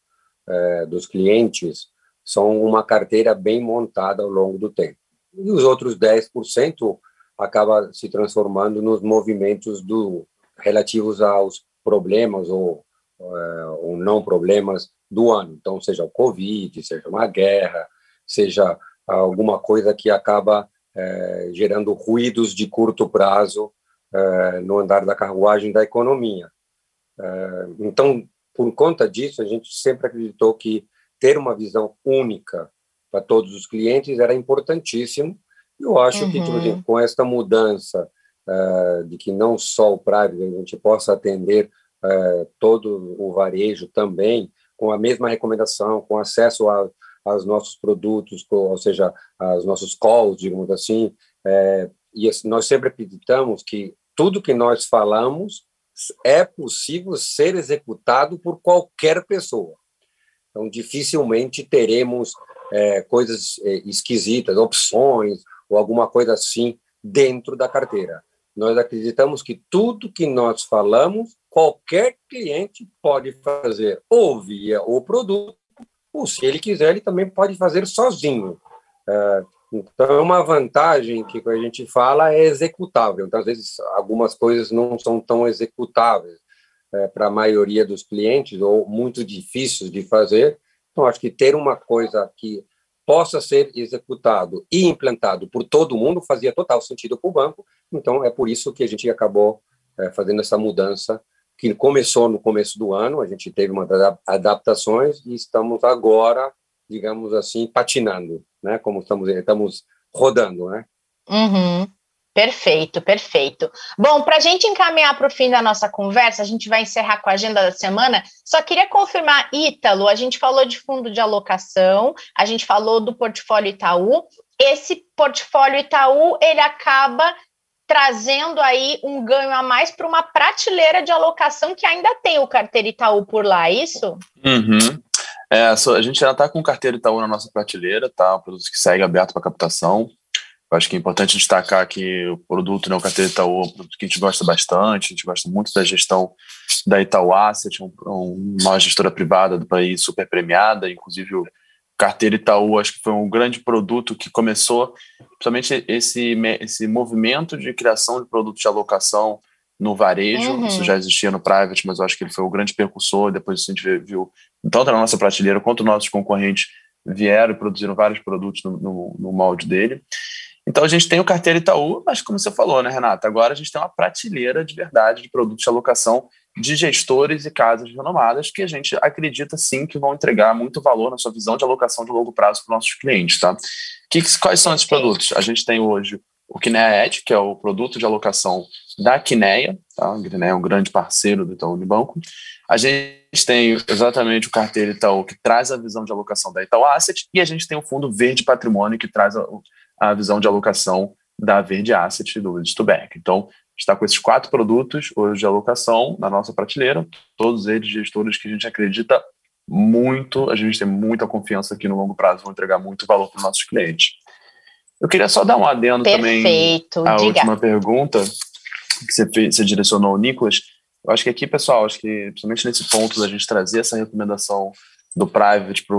uh, 0.48 0.86
dos 0.86 1.06
clientes 1.06 1.88
são 2.24 2.62
uma 2.62 2.82
carteira 2.82 3.34
bem 3.34 3.60
montada 3.60 4.22
ao 4.22 4.30
longo 4.30 4.58
do 4.58 4.70
tempo. 4.70 4.98
E 5.34 5.50
os 5.50 5.64
outros 5.64 5.98
10% 5.98 6.98
acaba 7.38 7.92
se 7.92 8.08
transformando 8.08 8.80
nos 8.80 9.02
movimentos 9.02 9.82
do 9.82 10.26
relativos 10.58 11.20
aos 11.20 11.64
problemas 11.82 12.48
ou, 12.48 12.84
uh, 13.20 13.78
ou 13.82 13.96
não 13.96 14.22
problemas 14.22 14.90
do 15.10 15.30
ano. 15.30 15.52
Então, 15.52 15.80
seja 15.80 16.04
o 16.04 16.10
Covid, 16.10 16.82
seja 16.82 17.08
uma 17.08 17.26
guerra, 17.26 17.86
seja 18.26 18.78
alguma 19.06 19.58
coisa 19.58 19.92
que 19.92 20.10
acaba 20.10 20.68
é, 20.96 21.50
gerando 21.52 21.92
ruídos 21.92 22.54
de 22.54 22.66
curto 22.66 23.08
prazo 23.08 23.72
é, 24.12 24.60
no 24.60 24.78
andar 24.78 25.04
da 25.04 25.14
carruagem 25.14 25.72
da 25.72 25.82
economia. 25.82 26.50
É, 27.18 27.66
então, 27.80 28.28
por 28.54 28.72
conta 28.72 29.08
disso, 29.08 29.42
a 29.42 29.44
gente 29.44 29.74
sempre 29.74 30.06
acreditou 30.06 30.54
que 30.54 30.86
ter 31.18 31.36
uma 31.36 31.56
visão 31.56 31.94
única 32.04 32.70
para 33.10 33.20
todos 33.20 33.54
os 33.54 33.66
clientes 33.66 34.18
era 34.18 34.34
importantíssimo 34.34 35.38
Eu 35.78 35.98
acho 35.98 36.24
uhum. 36.24 36.30
que, 36.30 36.40
tipo, 36.40 36.56
assim, 36.56 36.70
uhum. 36.70 36.82
com 36.82 36.98
esta 36.98 37.24
mudança 37.24 38.08
de 39.06 39.16
que 39.16 39.32
não 39.32 39.56
só 39.56 39.94
o 39.94 39.98
private, 39.98 40.42
a 40.42 40.50
gente 40.50 40.76
possa 40.76 41.14
atender 41.14 41.70
todo 42.58 43.16
o 43.18 43.32
varejo 43.32 43.88
também, 43.88 44.52
com 44.76 44.92
a 44.92 44.98
mesma 44.98 45.30
recomendação, 45.30 46.02
com 46.02 46.18
acesso 46.18 46.68
a, 46.68 46.90
aos 47.24 47.44
nossos 47.44 47.76
produtos, 47.76 48.46
ou 48.50 48.76
seja, 48.76 49.12
aos 49.38 49.64
nossos 49.64 49.94
calls, 49.94 50.36
digamos 50.36 50.70
assim, 50.70 51.14
é, 51.46 51.90
e 52.14 52.30
nós 52.44 52.66
sempre 52.66 52.88
acreditamos 52.88 53.62
que 53.62 53.94
tudo 54.14 54.42
que 54.42 54.54
nós 54.54 54.84
falamos 54.84 55.66
é 56.24 56.44
possível 56.44 57.16
ser 57.16 57.54
executado 57.54 58.38
por 58.38 58.60
qualquer 58.60 59.24
pessoa. 59.26 59.76
Então, 60.50 60.68
dificilmente 60.68 61.64
teremos 61.64 62.32
é, 62.72 63.02
coisas 63.02 63.56
é, 63.62 63.76
esquisitas, 63.88 64.56
opções 64.56 65.42
ou 65.68 65.76
alguma 65.76 66.06
coisa 66.06 66.34
assim 66.34 66.78
dentro 67.02 67.56
da 67.56 67.68
carteira. 67.68 68.22
Nós 68.56 68.78
acreditamos 68.78 69.42
que 69.42 69.60
tudo 69.68 70.12
que 70.12 70.26
nós 70.26 70.62
falamos, 70.62 71.36
qualquer 71.50 72.16
cliente 72.28 72.88
pode 73.02 73.32
fazer 73.42 74.00
ou 74.08 74.40
via 74.40 74.80
o 74.82 75.00
produto, 75.00 75.58
ou 76.14 76.28
se 76.28 76.46
ele 76.46 76.60
quiser, 76.60 76.90
ele 76.90 77.00
também 77.00 77.28
pode 77.28 77.56
fazer 77.56 77.84
sozinho. 77.88 78.56
É, 79.08 79.44
então, 79.72 80.22
uma 80.22 80.42
vantagem 80.44 81.24
que 81.24 81.42
a 81.46 81.56
gente 81.56 81.84
fala 81.86 82.32
é 82.32 82.44
executável. 82.44 83.26
Então, 83.26 83.40
às 83.40 83.46
vezes, 83.46 83.80
algumas 83.96 84.34
coisas 84.36 84.70
não 84.70 84.96
são 84.96 85.20
tão 85.20 85.48
executáveis 85.48 86.38
é, 86.94 87.08
para 87.08 87.26
a 87.26 87.30
maioria 87.30 87.84
dos 87.84 88.04
clientes 88.04 88.60
ou 88.60 88.88
muito 88.88 89.24
difíceis 89.24 89.90
de 89.90 90.02
fazer. 90.02 90.56
Então, 90.92 91.04
acho 91.04 91.18
que 91.18 91.30
ter 91.30 91.56
uma 91.56 91.74
coisa 91.74 92.30
que 92.36 92.64
possa 93.04 93.40
ser 93.40 93.72
executado 93.74 94.64
e 94.70 94.86
implantado 94.86 95.48
por 95.48 95.64
todo 95.64 95.96
mundo 95.96 96.22
fazia 96.22 96.54
total 96.54 96.80
sentido 96.80 97.18
para 97.18 97.28
o 97.28 97.32
banco. 97.32 97.66
Então, 97.92 98.24
é 98.24 98.30
por 98.30 98.48
isso 98.48 98.72
que 98.72 98.84
a 98.84 98.88
gente 98.88 99.10
acabou 99.10 99.60
é, 99.98 100.12
fazendo 100.12 100.40
essa 100.40 100.56
mudança, 100.56 101.20
que 101.64 101.74
começou 101.74 102.28
no 102.28 102.38
começo 102.38 102.78
do 102.78 102.92
ano, 102.92 103.22
a 103.22 103.26
gente 103.26 103.50
teve 103.50 103.72
uma 103.72 103.88
adaptações 104.26 105.24
e 105.24 105.34
estamos 105.34 105.82
agora, 105.82 106.52
digamos 106.90 107.32
assim, 107.32 107.66
patinando, 107.66 108.44
né? 108.62 108.78
Como 108.78 109.00
estamos, 109.00 109.30
estamos 109.30 109.82
rodando, 110.14 110.68
né? 110.68 110.84
Uhum. 111.26 111.88
Perfeito, 112.34 113.00
perfeito. 113.00 113.70
Bom, 113.96 114.20
para 114.20 114.36
a 114.36 114.40
gente 114.40 114.66
encaminhar 114.66 115.16
para 115.16 115.28
o 115.28 115.30
fim 115.30 115.48
da 115.48 115.62
nossa 115.62 115.88
conversa, 115.88 116.42
a 116.42 116.44
gente 116.44 116.68
vai 116.68 116.82
encerrar 116.82 117.22
com 117.22 117.30
a 117.30 117.32
agenda 117.32 117.62
da 117.62 117.72
semana. 117.72 118.22
Só 118.44 118.60
queria 118.60 118.86
confirmar, 118.86 119.48
Ítalo, 119.50 120.06
a 120.06 120.14
gente 120.14 120.38
falou 120.38 120.66
de 120.66 120.78
fundo 120.78 121.10
de 121.10 121.20
alocação, 121.20 122.12
a 122.36 122.44
gente 122.44 122.66
falou 122.66 123.00
do 123.00 123.14
portfólio 123.14 123.70
Itaú. 123.70 124.24
Esse 124.60 125.02
portfólio 125.16 125.80
Itaú, 125.80 126.36
ele 126.42 126.60
acaba 126.60 127.34
trazendo 127.86 128.60
aí 128.60 128.98
um 129.02 129.24
ganho 129.24 129.50
a 129.50 129.62
mais 129.62 129.90
para 129.90 130.06
uma 130.06 130.22
prateleira 130.22 131.02
de 131.02 131.12
alocação 131.12 131.74
que 131.74 131.86
ainda 131.86 132.08
tem 132.22 132.38
o 132.38 132.48
carteiro 132.48 132.88
Itaú 132.88 133.24
por 133.24 133.44
lá, 133.44 133.68
é 133.68 133.74
isso? 133.74 134.18
Uhum. 134.44 135.02
É, 135.50 135.68
a 135.68 136.02
gente 136.02 136.18
já 136.18 136.32
está 136.32 136.48
com 136.48 136.60
o 136.60 136.62
carteiro 136.62 136.96
Itaú 136.96 137.20
na 137.20 137.28
nossa 137.28 137.50
prateleira, 137.52 138.10
tá? 138.10 138.36
Um 138.36 138.40
produto 138.40 138.64
que 138.70 138.78
segue 138.78 139.02
aberto 139.02 139.32
para 139.32 139.42
captação. 139.42 140.08
Eu 140.70 140.76
acho 140.76 140.88
que 140.88 140.96
é 140.96 140.98
importante 140.98 141.36
destacar 141.36 141.86
que 141.86 142.26
o 142.26 142.38
produto, 142.38 142.90
né, 142.90 142.96
o 142.96 143.00
carteira 143.00 143.30
Itaú, 143.30 143.62
é 143.62 143.66
um 143.66 143.70
produto 143.70 143.96
que 143.96 144.04
a 144.04 144.08
gente 144.08 144.18
gosta 144.18 144.44
bastante, 144.44 145.06
a 145.06 145.08
gente 145.08 145.24
gosta 145.24 145.48
muito 145.48 145.70
da 145.72 145.84
gestão 145.84 146.32
da 146.86 147.00
Itaú 147.00 147.32
Asset, 147.32 147.82
um, 147.82 147.92
uma 148.60 148.78
gestora 148.80 149.10
privada 149.10 149.58
do 149.58 149.66
país 149.66 150.02
super 150.02 150.28
premiada, 150.28 150.90
inclusive 150.90 151.34
o 151.36 151.44
carteira 151.98 152.36
Itaú 152.36 152.78
acho 152.78 152.94
que 152.94 153.00
foi 153.02 153.12
um 153.12 153.28
grande 153.28 153.60
produto 153.60 154.14
que 154.14 154.30
começou, 154.30 154.94
principalmente 155.38 155.84
esse, 155.88 156.36
esse 156.60 156.86
movimento 156.86 157.56
de 157.56 157.72
criação 157.72 158.22
de 158.22 158.28
produtos 158.28 158.60
de 158.60 158.68
alocação 158.68 159.40
no 159.78 159.94
varejo, 159.94 160.52
uhum. 160.52 160.66
isso 160.66 160.84
já 160.84 160.96
existia 160.96 161.30
no 161.30 161.40
private, 161.40 161.86
mas 161.86 161.98
eu 161.98 162.04
acho 162.04 162.16
que 162.16 162.24
ele 162.24 162.32
foi 162.32 162.44
o 162.44 162.50
grande 162.50 162.74
percussor, 162.74 163.32
depois 163.32 163.60
a 163.60 163.72
gente 163.72 163.98
viu 163.98 164.30
tanto 164.70 164.90
na 164.90 164.98
nossa 164.98 165.18
prateleira 165.18 165.60
quanto 165.60 165.84
nossos 165.84 166.08
concorrentes 166.08 166.68
vieram 167.04 167.52
e 167.52 167.58
produziram 167.58 167.94
vários 167.94 168.20
produtos 168.20 168.62
no, 168.64 168.78
no, 168.78 169.16
no 169.18 169.32
molde 169.32 169.66
dele. 169.66 170.02
Então 170.66 170.84
a 170.84 170.88
gente 170.88 171.08
tem 171.08 171.20
o 171.20 171.24
carteiro 171.24 171.58
Itaú, 171.58 172.02
mas 172.06 172.22
como 172.22 172.38
você 172.38 172.50
falou, 172.50 172.82
né, 172.82 172.90
Renata? 172.90 173.28
Agora 173.28 173.52
a 173.52 173.56
gente 173.56 173.70
tem 173.70 173.80
uma 173.80 173.88
prateleira 173.88 174.64
de 174.64 174.74
verdade 174.74 175.22
de 175.22 175.28
produtos 175.28 175.62
de 175.62 175.68
alocação 175.68 176.28
de 176.56 176.76
gestores 176.76 177.44
e 177.44 177.50
casas 177.50 177.90
renomadas 177.90 178.50
que 178.50 178.62
a 178.62 178.66
gente 178.66 178.96
acredita 179.02 179.56
sim 179.56 179.86
que 179.86 179.98
vão 179.98 180.14
entregar 180.14 180.54
muito 180.54 180.80
valor 180.80 181.10
na 181.10 181.18
sua 181.18 181.32
visão 181.32 181.56
de 181.56 181.64
alocação 181.64 182.04
de 182.04 182.12
longo 182.12 182.32
prazo 182.32 182.60
para 182.64 182.72
os 182.72 182.76
nossos 182.76 182.94
clientes, 182.94 183.40
tá? 183.40 183.56
Que, 184.10 184.20
quais 184.38 184.60
são 184.60 184.74
esses 184.74 184.86
produtos? 184.86 185.32
A 185.32 185.40
gente 185.40 185.64
tem 185.64 185.80
hoje 185.80 186.20
o 186.48 186.58
Kinea 186.58 187.04
Edge, 187.04 187.22
que 187.24 187.32
é 187.32 187.38
o 187.38 187.56
produto 187.56 187.98
de 187.98 188.04
alocação 188.04 188.64
da 188.98 189.18
Kinea, 189.18 189.76
tá? 189.96 190.14
A 190.14 190.22
Kinea 190.22 190.50
é 190.50 190.54
um 190.54 190.62
grande 190.62 190.90
parceiro 190.90 191.44
do 191.44 191.54
Itaú 191.54 191.72
Unibanco. 191.72 192.20
A 192.68 192.76
gente 192.76 193.44
tem 193.44 193.76
exatamente 193.88 194.46
o 194.46 194.50
carteiro 194.50 194.92
Itaú, 194.92 195.24
que 195.24 195.36
traz 195.42 195.72
a 195.72 195.76
visão 195.76 196.04
de 196.04 196.12
alocação 196.12 196.52
da 196.52 196.62
Itaú 196.62 196.84
Asset, 196.84 197.26
e 197.34 197.40
a 197.40 197.44
gente 197.44 197.66
tem 197.66 197.76
o 197.76 197.82
Fundo 197.82 198.12
Verde 198.12 198.44
Patrimônio, 198.44 198.98
que 198.98 199.10
traz 199.10 199.36
a, 199.36 199.44
a 200.00 200.14
visão 200.14 200.38
de 200.38 200.46
alocação 200.46 201.14
da 201.40 201.60
Verde 201.60 201.92
Asset 201.92 202.40
do 202.40 202.64
Stubeck. 202.64 203.18
Então, 203.18 203.48
está 203.76 203.96
com 203.96 204.04
esses 204.04 204.18
quatro 204.18 204.50
produtos 204.50 205.10
hoje 205.16 205.40
de 205.40 205.46
alocação 205.46 206.16
na 206.18 206.30
nossa 206.30 206.52
prateleira, 206.52 207.06
todos 207.36 207.66
eles 207.66 207.88
gestores 207.88 208.38
que 208.38 208.48
a 208.48 208.50
gente 208.50 208.66
acredita 208.66 209.22
muito, 209.68 210.50
a 210.50 210.56
gente 210.56 210.78
tem 210.78 210.86
muita 210.86 211.26
confiança 211.26 211.76
que 211.76 211.88
no 211.88 211.96
longo 211.96 212.14
prazo 212.14 212.42
vão 212.42 212.52
entregar 212.52 212.78
muito 212.78 213.06
valor 213.06 213.28
para 213.30 213.38
os 213.38 213.42
nossos 213.42 213.64
clientes. 213.64 214.12
Eu 215.00 215.08
queria 215.08 215.28
só 215.28 215.44
dar 215.44 215.56
um 215.56 215.66
adendo 215.66 216.04
Perfeito, 216.04 217.02
também 217.02 217.12
à 217.12 217.16
última 217.22 217.56
pergunta 217.56 218.22
que 219.06 219.12
você, 219.12 219.28
fez, 219.32 219.56
você 219.56 219.64
direcionou 219.64 220.12
ao 220.12 220.18
Nicolas. 220.18 220.60
Eu 221.04 221.12
acho 221.12 221.24
que 221.24 221.30
aqui, 221.30 221.46
pessoal, 221.46 221.84
acho 221.84 221.98
que 221.98 222.30
principalmente 222.30 222.66
nesse 222.66 222.88
ponto 222.88 223.20
da 223.20 223.28
gente 223.28 223.46
trazer 223.46 223.80
essa 223.80 223.96
recomendação 223.96 224.72
do 225.16 225.26
private 225.26 225.84
para 225.84 225.96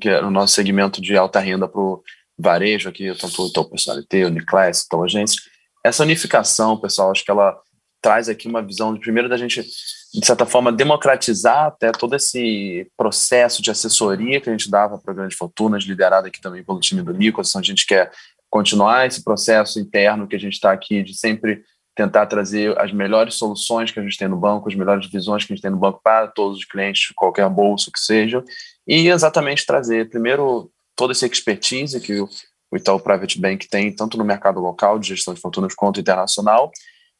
que 0.00 0.08
é 0.08 0.22
o 0.22 0.30
nosso 0.30 0.54
segmento 0.54 1.00
de 1.00 1.16
alta 1.16 1.40
renda 1.40 1.68
para 1.68 1.80
o 1.80 2.02
varejo 2.38 2.88
aqui, 2.88 3.12
tanto 3.14 3.46
o 3.46 3.64
Personalité, 3.64 4.24
o 4.24 4.28
Uniclass, 4.28 4.84
então 4.86 5.02
agência, 5.02 5.40
essa 5.84 6.02
unificação, 6.02 6.76
pessoal, 6.76 7.10
acho 7.10 7.24
que 7.24 7.30
ela 7.30 7.58
traz 8.00 8.28
aqui 8.28 8.46
uma 8.46 8.62
visão, 8.62 8.96
primeiro, 8.96 9.28
da 9.28 9.36
gente, 9.36 9.62
de 9.62 10.26
certa 10.26 10.46
forma, 10.46 10.72
democratizar 10.72 11.66
até 11.66 11.90
todo 11.90 12.14
esse 12.14 12.90
processo 12.96 13.60
de 13.60 13.70
assessoria 13.70 14.40
que 14.40 14.48
a 14.48 14.52
gente 14.52 14.70
dava 14.70 14.98
para 14.98 15.14
grandes 15.14 15.36
fortunas, 15.36 15.84
liderado 15.84 16.26
aqui 16.26 16.40
também 16.40 16.62
pelo 16.62 16.80
time 16.80 17.02
do 17.02 17.12
Nicolas, 17.12 17.48
então 17.48 17.60
a 17.60 17.64
gente 17.64 17.86
quer 17.86 18.10
continuar 18.50 19.06
esse 19.06 19.22
processo 19.22 19.78
interno 19.78 20.26
que 20.26 20.36
a 20.36 20.40
gente 20.40 20.54
está 20.54 20.72
aqui 20.72 21.02
de 21.02 21.14
sempre 21.14 21.62
tentar 21.94 22.26
trazer 22.26 22.78
as 22.78 22.92
melhores 22.92 23.34
soluções 23.34 23.90
que 23.90 23.98
a 23.98 24.02
gente 24.02 24.16
tem 24.16 24.28
no 24.28 24.36
banco, 24.36 24.68
as 24.68 24.74
melhores 24.74 25.10
visões 25.10 25.44
que 25.44 25.52
a 25.52 25.56
gente 25.56 25.62
tem 25.62 25.70
no 25.70 25.76
banco 25.76 26.00
para 26.02 26.28
todos 26.28 26.58
os 26.58 26.64
clientes, 26.64 27.12
qualquer 27.14 27.48
bolso 27.50 27.90
que 27.90 27.98
seja, 27.98 28.44
e 28.86 29.08
exatamente 29.08 29.66
trazer, 29.66 30.08
primeiro, 30.08 30.70
toda 30.94 31.12
essa 31.12 31.26
expertise 31.26 32.00
que 32.00 32.20
o, 32.20 32.28
Itaú 32.76 33.00
Private 33.00 33.40
Bank 33.40 33.68
tem, 33.68 33.92
tanto 33.92 34.18
no 34.18 34.24
mercado 34.24 34.60
local 34.60 34.98
de 34.98 35.08
gestão 35.08 35.34
de 35.34 35.40
fortunas 35.40 35.74
quanto 35.74 36.00
internacional, 36.00 36.70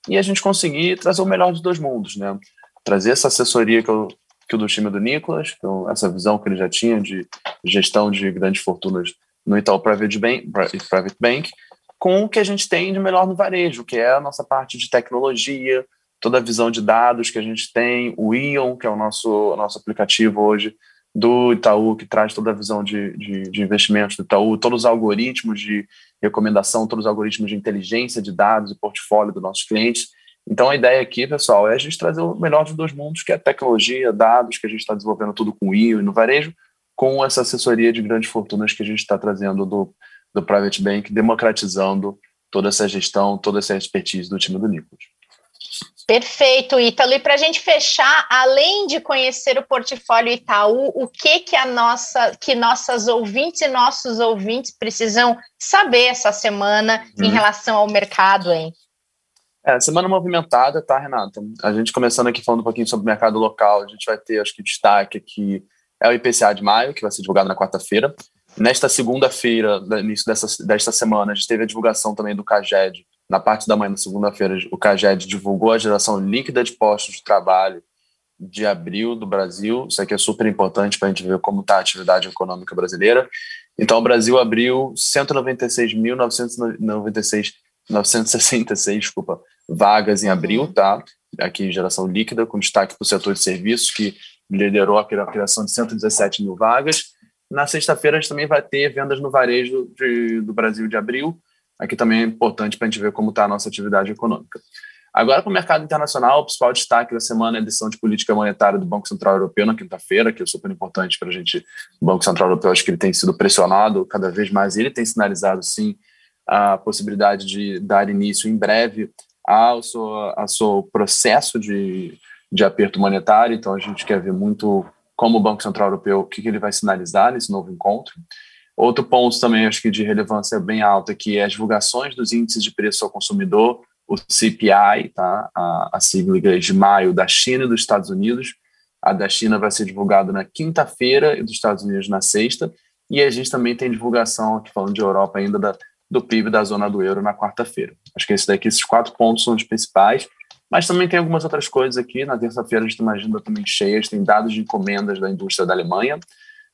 e 0.08 0.16
a 0.18 0.22
gente 0.22 0.42
conseguir 0.42 0.98
trazer 0.98 1.22
o 1.22 1.26
melhor 1.26 1.52
dos 1.52 1.60
dois 1.60 1.78
mundos, 1.78 2.16
né? 2.16 2.38
Trazer 2.84 3.10
essa 3.12 3.28
assessoria 3.28 3.82
que, 3.82 3.90
eu, 3.90 4.08
que 4.48 4.54
o 4.54 4.58
do 4.58 4.66
time 4.66 4.90
do 4.90 5.00
Nicolas, 5.00 5.56
essa 5.90 6.10
visão 6.10 6.38
que 6.38 6.48
ele 6.48 6.56
já 6.56 6.68
tinha 6.68 7.00
de 7.00 7.26
gestão 7.64 8.10
de 8.10 8.30
grandes 8.30 8.62
fortunas 8.62 9.12
no 9.44 9.56
Itaú 9.56 9.80
Private 9.80 10.18
Bank, 10.18 10.50
Private 10.50 11.16
Bank 11.20 11.50
com 11.98 12.22
o 12.22 12.28
que 12.28 12.38
a 12.38 12.44
gente 12.44 12.68
tem 12.68 12.92
de 12.92 12.98
melhor 12.98 13.26
no 13.26 13.34
varejo, 13.34 13.84
que 13.84 13.98
é 13.98 14.12
a 14.12 14.20
nossa 14.20 14.44
parte 14.44 14.78
de 14.78 14.88
tecnologia, 14.88 15.84
toda 16.20 16.38
a 16.38 16.42
visão 16.42 16.70
de 16.70 16.80
dados 16.80 17.30
que 17.30 17.38
a 17.38 17.42
gente 17.42 17.72
tem, 17.72 18.14
o 18.16 18.34
Ion, 18.34 18.76
que 18.76 18.86
é 18.86 18.90
o 18.90 18.96
nosso, 18.96 19.56
nosso 19.56 19.78
aplicativo 19.78 20.40
hoje, 20.40 20.76
do 21.18 21.52
Itaú, 21.52 21.96
que 21.96 22.06
traz 22.06 22.32
toda 22.32 22.52
a 22.52 22.54
visão 22.54 22.84
de, 22.84 23.16
de, 23.16 23.42
de, 23.50 23.62
investimentos 23.62 24.16
do 24.16 24.22
Itaú, 24.22 24.56
todos 24.56 24.82
os 24.82 24.86
algoritmos 24.86 25.60
de 25.60 25.84
recomendação, 26.22 26.86
todos 26.86 27.04
os 27.04 27.08
algoritmos 27.08 27.50
de 27.50 27.56
inteligência 27.56 28.22
de 28.22 28.30
dados 28.30 28.70
e 28.70 28.78
portfólio 28.78 29.32
dos 29.32 29.42
nossos 29.42 29.64
clientes. 29.64 30.10
Então, 30.48 30.70
a 30.70 30.76
ideia 30.76 31.00
aqui, 31.00 31.26
pessoal, 31.26 31.68
é 31.68 31.74
a 31.74 31.78
gente 31.78 31.98
trazer 31.98 32.20
o 32.20 32.36
melhor 32.36 32.64
dos 32.64 32.74
dois 32.74 32.92
mundos, 32.92 33.24
que 33.24 33.32
é 33.32 33.38
tecnologia, 33.38 34.12
dados, 34.12 34.58
que 34.58 34.66
a 34.68 34.70
gente 34.70 34.80
está 34.80 34.94
desenvolvendo 34.94 35.32
tudo 35.32 35.52
com 35.52 35.74
IO 35.74 35.98
e 35.98 36.02
no 36.04 36.12
varejo, 36.12 36.54
com 36.94 37.24
essa 37.24 37.40
assessoria 37.40 37.92
de 37.92 38.00
grandes 38.00 38.30
fortunas 38.30 38.72
que 38.72 38.84
a 38.84 38.86
gente 38.86 39.00
está 39.00 39.18
trazendo 39.18 39.66
do, 39.66 39.92
do 40.32 40.42
Private 40.42 40.80
Bank, 40.80 41.12
democratizando 41.12 42.16
toda 42.48 42.68
essa 42.68 42.88
gestão, 42.88 43.36
toda 43.36 43.58
essa 43.58 43.76
expertise 43.76 44.30
do 44.30 44.38
time 44.38 44.58
do 44.58 44.68
Nicolas. 44.68 45.02
Perfeito, 46.08 46.80
Ítalo. 46.80 47.12
E 47.12 47.18
para 47.18 47.34
a 47.34 47.36
gente 47.36 47.60
fechar, 47.60 48.26
além 48.30 48.86
de 48.86 48.98
conhecer 48.98 49.58
o 49.58 49.62
portfólio 49.62 50.32
Itaú, 50.32 50.90
o 50.94 51.06
que 51.06 51.40
que 51.40 51.54
a 51.54 51.66
nossa, 51.66 52.34
que 52.40 52.54
nossas 52.54 53.08
ouvintes 53.08 53.60
e 53.60 53.68
nossos 53.68 54.18
ouvintes 54.18 54.74
precisam 54.74 55.36
saber 55.58 56.06
essa 56.06 56.32
semana 56.32 57.04
em 57.20 57.26
uhum. 57.26 57.30
relação 57.30 57.76
ao 57.76 57.86
mercado, 57.86 58.50
hein? 58.50 58.72
É, 59.62 59.78
semana 59.80 60.08
movimentada, 60.08 60.80
tá, 60.80 60.98
Renata? 60.98 61.42
A 61.62 61.74
gente 61.74 61.92
começando 61.92 62.28
aqui 62.28 62.42
falando 62.42 62.60
um 62.60 62.64
pouquinho 62.64 62.86
sobre 62.86 63.02
o 63.02 63.06
mercado 63.06 63.38
local, 63.38 63.82
a 63.82 63.86
gente 63.86 64.06
vai 64.06 64.16
ter, 64.16 64.40
acho 64.40 64.54
que, 64.54 64.62
destaque 64.62 65.18
aqui 65.18 65.62
é 66.02 66.08
o 66.08 66.12
IPCA 66.12 66.54
de 66.54 66.62
maio, 66.62 66.94
que 66.94 67.02
vai 67.02 67.10
ser 67.10 67.20
divulgado 67.20 67.48
na 67.50 67.56
quarta-feira. 67.56 68.14
Nesta 68.56 68.88
segunda-feira, 68.88 69.82
início 70.00 70.24
dessa, 70.24 70.46
desta 70.64 70.90
semana, 70.90 71.32
a 71.32 71.34
gente 71.34 71.46
teve 71.46 71.64
a 71.64 71.66
divulgação 71.66 72.14
também 72.14 72.34
do 72.34 72.42
CAGED. 72.42 73.04
Na 73.28 73.38
parte 73.38 73.66
da 73.66 73.76
manhã, 73.76 73.90
na 73.90 73.96
segunda-feira, 73.96 74.56
o 74.70 74.78
CAGED 74.78 75.26
divulgou 75.26 75.72
a 75.72 75.78
geração 75.78 76.18
líquida 76.18 76.64
de 76.64 76.72
postos 76.72 77.16
de 77.16 77.24
trabalho 77.24 77.82
de 78.40 78.64
abril 78.64 79.16
do 79.16 79.26
Brasil. 79.26 79.86
Isso 79.88 80.00
aqui 80.00 80.14
é 80.14 80.18
super 80.18 80.46
importante 80.46 80.98
para 80.98 81.08
a 81.08 81.10
gente 81.10 81.26
ver 81.26 81.38
como 81.40 81.60
está 81.60 81.76
a 81.76 81.80
atividade 81.80 82.28
econômica 82.28 82.74
brasileira. 82.74 83.28
Então, 83.78 83.98
o 83.98 84.02
Brasil 84.02 84.38
abriu 84.38 84.94
196.996 84.96 87.52
966, 87.88 89.00
desculpa, 89.00 89.40
vagas 89.68 90.22
em 90.22 90.28
abril, 90.28 90.72
tá? 90.72 91.02
Aqui 91.38 91.72
geração 91.72 92.06
líquida, 92.06 92.46
com 92.46 92.58
destaque 92.58 92.94
para 92.94 93.02
o 93.02 93.06
setor 93.06 93.34
de 93.34 93.40
serviços, 93.40 93.90
que 93.90 94.14
liderou 94.50 94.98
a 94.98 95.04
criação 95.04 95.64
de 95.64 95.72
117 95.72 96.42
mil 96.42 96.54
vagas. 96.54 97.12
Na 97.50 97.66
sexta-feira, 97.66 98.18
a 98.18 98.20
gente 98.20 98.28
também 98.28 98.46
vai 98.46 98.60
ter 98.60 98.90
vendas 98.90 99.20
no 99.20 99.30
varejo 99.30 99.90
de, 99.96 100.40
do 100.40 100.52
Brasil 100.52 100.86
de 100.86 100.96
abril. 100.96 101.38
Aqui 101.78 101.94
também 101.94 102.20
é 102.20 102.24
importante 102.24 102.76
para 102.76 102.88
a 102.88 102.90
gente 102.90 103.00
ver 103.00 103.12
como 103.12 103.30
está 103.30 103.44
a 103.44 103.48
nossa 103.48 103.68
atividade 103.68 104.10
econômica. 104.10 104.60
Agora, 105.12 105.42
para 105.42 105.50
o 105.50 105.52
mercado 105.52 105.84
internacional, 105.84 106.40
o 106.40 106.44
principal 106.44 106.72
destaque 106.72 107.14
da 107.14 107.20
semana 107.20 107.58
é 107.58 107.60
a 107.60 107.64
decisão 107.64 107.88
de 107.88 107.98
política 107.98 108.34
monetária 108.34 108.78
do 108.78 108.86
Banco 108.86 109.08
Central 109.08 109.34
Europeu 109.34 109.64
na 109.64 109.74
quinta-feira, 109.74 110.32
que 110.32 110.42
é 110.42 110.46
super 110.46 110.70
importante 110.70 111.18
para 111.18 111.28
a 111.28 111.32
gente. 111.32 111.64
O 112.00 112.06
Banco 112.06 112.24
Central 112.24 112.50
Europeu, 112.50 112.70
acho 112.70 112.84
que 112.84 112.90
ele 112.90 112.98
tem 112.98 113.12
sido 113.12 113.36
pressionado 113.36 114.04
cada 114.04 114.30
vez 114.30 114.50
mais, 114.50 114.76
ele 114.76 114.90
tem 114.90 115.04
sinalizado, 115.04 115.62
sim, 115.64 115.96
a 116.46 116.78
possibilidade 116.78 117.46
de 117.46 117.80
dar 117.80 118.08
início 118.08 118.48
em 118.48 118.56
breve 118.56 119.10
ao 119.46 119.82
seu, 119.82 120.04
ao 120.04 120.48
seu 120.48 120.88
processo 120.92 121.58
de, 121.58 122.18
de 122.52 122.64
aperto 122.64 123.00
monetário. 123.00 123.54
Então, 123.54 123.74
a 123.74 123.78
gente 123.78 124.04
quer 124.04 124.20
ver 124.20 124.32
muito 124.32 124.84
como 125.16 125.38
o 125.38 125.42
Banco 125.42 125.62
Central 125.62 125.88
Europeu, 125.88 126.20
o 126.20 126.24
que, 126.24 126.40
que 126.40 126.48
ele 126.48 126.60
vai 126.60 126.72
sinalizar 126.72 127.32
nesse 127.32 127.50
novo 127.50 127.72
encontro. 127.72 128.14
Outro 128.78 129.02
ponto 129.02 129.40
também, 129.40 129.66
acho 129.66 129.82
que 129.82 129.90
de 129.90 130.04
relevância 130.04 130.60
bem 130.60 130.82
alta, 130.82 131.12
que 131.12 131.36
é 131.36 131.44
as 131.44 131.50
divulgações 131.50 132.14
dos 132.14 132.32
índices 132.32 132.62
de 132.62 132.72
preço 132.72 133.04
ao 133.04 133.10
consumidor, 133.10 133.80
o 134.06 134.14
CPI, 134.16 135.08
tá? 135.12 135.50
a, 135.52 135.90
a 135.94 136.00
sigla 136.00 136.38
de 136.60 136.72
maio 136.72 137.12
da 137.12 137.26
China 137.26 137.64
e 137.64 137.68
dos 137.68 137.80
Estados 137.80 138.08
Unidos. 138.08 138.54
A 139.02 139.12
da 139.12 139.28
China 139.28 139.58
vai 139.58 139.72
ser 139.72 139.84
divulgada 139.84 140.32
na 140.32 140.44
quinta-feira 140.44 141.36
e 141.36 141.42
dos 141.42 141.50
Estados 141.50 141.82
Unidos 141.82 142.08
na 142.08 142.20
sexta. 142.20 142.72
E 143.10 143.20
a 143.20 143.28
gente 143.30 143.50
também 143.50 143.74
tem 143.74 143.90
divulgação, 143.90 144.58
aqui 144.58 144.70
falando 144.72 144.94
de 144.94 145.00
Europa 145.00 145.40
ainda, 145.40 145.58
da, 145.58 145.76
do 146.08 146.22
PIB 146.22 146.48
da 146.48 146.62
zona 146.62 146.88
do 146.88 147.02
euro 147.02 147.20
na 147.20 147.34
quarta-feira. 147.34 147.96
Acho 148.16 148.28
que 148.28 148.32
esse 148.32 148.46
daqui, 148.46 148.68
esses 148.68 148.84
quatro 148.84 149.12
pontos 149.14 149.42
são 149.42 149.56
os 149.56 149.64
principais. 149.64 150.28
Mas 150.70 150.86
também 150.86 151.08
tem 151.08 151.18
algumas 151.18 151.42
outras 151.42 151.66
coisas 151.66 151.96
aqui. 151.96 152.24
Na 152.24 152.38
terça-feira 152.38 152.84
a 152.84 152.88
gente 152.88 152.96
tem 152.96 153.04
uma 153.04 153.14
agenda 153.14 153.40
também 153.40 153.64
cheia, 153.66 154.00
tem 154.02 154.22
dados 154.22 154.52
de 154.52 154.60
encomendas 154.60 155.18
da 155.18 155.28
indústria 155.28 155.66
da 155.66 155.74
Alemanha. 155.74 156.20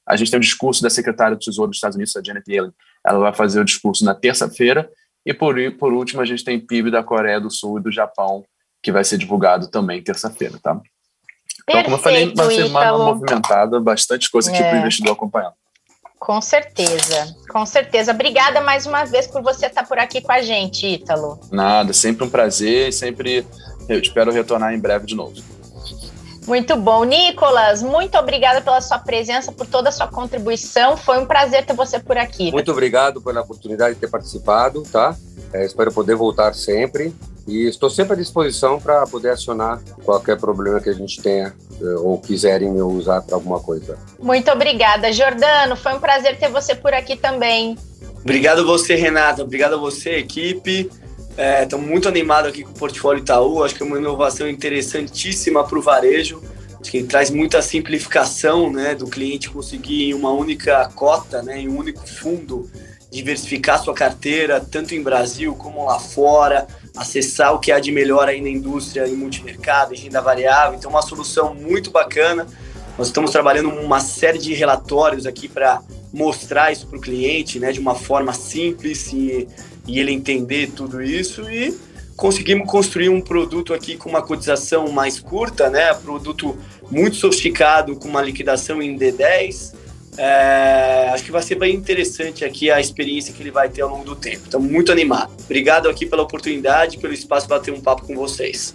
A 0.07 0.17
gente 0.17 0.31
tem 0.31 0.39
o 0.39 0.43
discurso 0.43 0.83
da 0.83 0.91
secretária 0.91 1.37
do 1.37 1.41
Tesouro 1.41 1.71
dos 1.71 1.79
Estados 1.79 1.97
Unidos, 1.97 2.15
a 2.17 2.23
Janet 2.23 2.51
Yellen. 2.51 2.73
Ela 3.07 3.19
vai 3.19 3.35
fazer 3.35 3.61
o 3.61 3.65
discurso 3.65 4.05
na 4.05 4.15
terça-feira. 4.15 4.91
E 5.25 5.33
por, 5.33 5.57
por 5.79 5.93
último, 5.93 6.21
a 6.21 6.25
gente 6.25 6.45
tem 6.45 6.61
PIB 6.61 6.91
da 6.91 7.03
Coreia 7.03 7.41
do 7.41 7.51
Sul 7.51 7.79
e 7.79 7.83
do 7.83 7.91
Japão, 7.91 8.45
que 8.83 8.93
vai 8.93 9.05
ser 9.05 9.17
divulgado 9.17 9.69
também 9.69 10.03
terça-feira, 10.03 10.59
tá? 10.63 10.79
Então, 11.69 11.83
como 11.85 11.97
eu 11.97 12.01
falei, 12.01 12.31
uma 12.31 12.51
semana 12.51 12.87
Ítalo. 12.87 13.05
movimentada, 13.07 13.81
bastante 13.81 14.31
coisa 14.31 14.51
aqui 14.51 14.63
é. 14.63 14.69
para 14.69 14.77
o 14.77 14.81
investidor 14.81 15.13
acompanhar. 15.13 15.53
Com 16.19 16.41
certeza, 16.41 17.37
com 17.51 17.67
certeza. 17.67 18.13
Obrigada 18.13 18.61
mais 18.61 18.87
uma 18.87 19.05
vez 19.05 19.27
por 19.27 19.43
você 19.43 19.67
estar 19.67 19.87
por 19.87 19.99
aqui 19.99 20.21
com 20.21 20.33
a 20.33 20.41
gente, 20.41 20.87
Ítalo. 20.87 21.39
Nada, 21.51 21.93
sempre 21.93 22.25
um 22.25 22.31
prazer 22.31 22.89
e 22.89 22.93
sempre 22.93 23.47
eu 23.89 23.99
espero 23.99 24.33
retornar 24.33 24.73
em 24.73 24.79
breve 24.79 25.07
de 25.07 25.15
novo. 25.15 25.35
Muito 26.47 26.77
bom. 26.77 27.05
Nicolas, 27.05 27.83
muito 27.83 28.17
obrigada 28.19 28.61
pela 28.61 28.81
sua 28.81 28.99
presença, 28.99 29.51
por 29.53 29.67
toda 29.67 29.89
a 29.89 29.93
sua 29.93 30.07
contribuição. 30.07 30.97
Foi 30.97 31.19
um 31.19 31.27
prazer 31.27 31.65
ter 31.65 31.75
você 31.75 31.99
por 31.99 32.17
aqui. 32.19 32.53
Muito 32.53 32.71
obrigado 32.71 33.21
pela 33.21 33.41
oportunidade 33.41 33.95
de 33.95 34.01
ter 34.01 34.09
participado, 34.09 34.83
tá? 34.83 35.17
É, 35.53 35.65
espero 35.65 35.93
poder 35.93 36.15
voltar 36.15 36.55
sempre. 36.55 37.15
E 37.47 37.69
estou 37.69 37.91
sempre 37.91 38.15
à 38.15 38.17
disposição 38.17 38.81
para 38.81 39.07
poder 39.07 39.31
acionar 39.31 39.79
qualquer 40.03 40.39
problema 40.39 40.81
que 40.81 40.89
a 40.89 40.95
gente 40.95 41.21
tenha 41.21 41.55
é, 41.81 41.85
ou 41.99 42.19
quiserem 42.19 42.71
me 42.71 42.81
usar 42.81 43.21
para 43.21 43.35
alguma 43.35 43.61
coisa. 43.61 43.99
Muito 44.19 44.51
obrigada, 44.51 45.13
Jordano. 45.13 45.77
Foi 45.77 45.95
um 45.95 46.01
prazer 46.01 46.39
ter 46.39 46.49
você 46.49 46.75
por 46.75 46.95
aqui 46.95 47.17
também. 47.17 47.77
Obrigado 48.23 48.61
a 48.61 48.65
você, 48.65 48.95
Renata. 48.95 49.43
Obrigado 49.43 49.75
a 49.75 49.77
você, 49.77 50.17
equipe. 50.17 50.91
Estamos 51.37 51.87
é, 51.87 51.91
muito 51.91 52.09
animados 52.09 52.51
aqui 52.51 52.62
com 52.62 52.70
o 52.70 52.74
Portfólio 52.74 53.20
Itaú. 53.20 53.64
Acho 53.64 53.74
que 53.74 53.82
é 53.82 53.87
uma 53.87 53.99
inovação 53.99 54.49
interessantíssima 54.49 55.64
para 55.64 55.78
o 55.78 55.82
varejo. 55.82 56.41
Acho 56.80 56.91
que 56.91 57.03
traz 57.03 57.28
muita 57.28 57.61
simplificação 57.61 58.70
né, 58.70 58.95
do 58.95 59.09
cliente 59.09 59.51
conseguir 59.51 60.11
em 60.11 60.14
uma 60.14 60.30
única 60.30 60.89
cota, 60.95 61.43
né, 61.43 61.59
em 61.59 61.68
um 61.68 61.76
único 61.76 62.07
fundo, 62.07 62.70
diversificar 63.11 63.82
sua 63.82 63.95
carteira, 63.95 64.61
tanto 64.61 64.95
em 64.95 65.03
Brasil 65.03 65.57
como 65.57 65.85
lá 65.85 65.99
fora, 65.99 66.68
acessar 66.97 67.53
o 67.53 67.59
que 67.59 67.72
há 67.72 67.80
de 67.80 67.91
melhor 67.91 68.28
aí 68.28 68.41
na 68.41 68.49
indústria, 68.49 69.09
em 69.09 69.16
multimercado, 69.16 69.93
em 69.93 69.99
renda 69.99 70.20
variável. 70.20 70.78
Então, 70.78 70.91
uma 70.91 71.03
solução 71.03 71.53
muito 71.53 71.91
bacana. 71.91 72.47
Nós 72.97 73.09
estamos 73.09 73.32
trabalhando 73.32 73.70
uma 73.70 73.99
série 73.99 74.39
de 74.39 74.55
relatórios 74.55 75.26
aqui 75.26 75.49
para 75.49 75.82
mostrar 76.12 76.70
isso 76.70 76.87
para 76.87 76.97
o 76.97 77.01
cliente 77.01 77.59
né, 77.59 77.72
de 77.72 77.80
uma 77.80 77.97
forma 77.97 78.32
simples 78.32 79.12
e 79.12 79.49
e 79.87 80.01
ele 80.01 80.12
entender 80.12 80.70
tudo 80.70 81.03
isso 81.03 81.49
e 81.51 81.76
conseguimos 82.16 82.70
construir 82.70 83.09
um 83.09 83.20
produto 83.20 83.74
aqui 83.74 83.97
com 83.97 84.09
uma 84.09 84.22
cotização 84.22 84.91
mais 84.91 85.18
curta, 85.18 85.68
né? 85.68 85.93
Produto 85.95 86.57
muito 86.91 87.16
sofisticado 87.16 87.97
com 87.97 88.09
uma 88.09 88.22
liquidação 88.22 88.80
em 88.80 88.97
D10. 88.97 89.74
É, 90.17 91.11
acho 91.12 91.25
que 91.25 91.33
vai 91.33 91.43
ser 91.43 91.57
bem 91.57 91.75
interessante 91.75 92.45
aqui 92.45 92.71
a 92.71 92.81
experiência 92.81 93.33
que 93.33 93.43
ele 93.43 93.51
vai 93.51 93.69
ter 93.69 93.83
ao 93.83 93.89
longo 93.89 94.05
do 94.05 94.17
tempo. 94.17 94.43
Estamos 94.45 94.71
muito 94.71 94.93
animados. 94.93 95.35
Obrigado 95.45 95.89
aqui 95.89 96.07
pela 96.07 96.23
oportunidade, 96.23 96.99
pelo 96.99 97.12
espaço 97.12 97.49
para 97.49 97.61
ter 97.61 97.73
um 97.73 97.81
papo 97.81 98.07
com 98.07 98.15
vocês. 98.15 98.75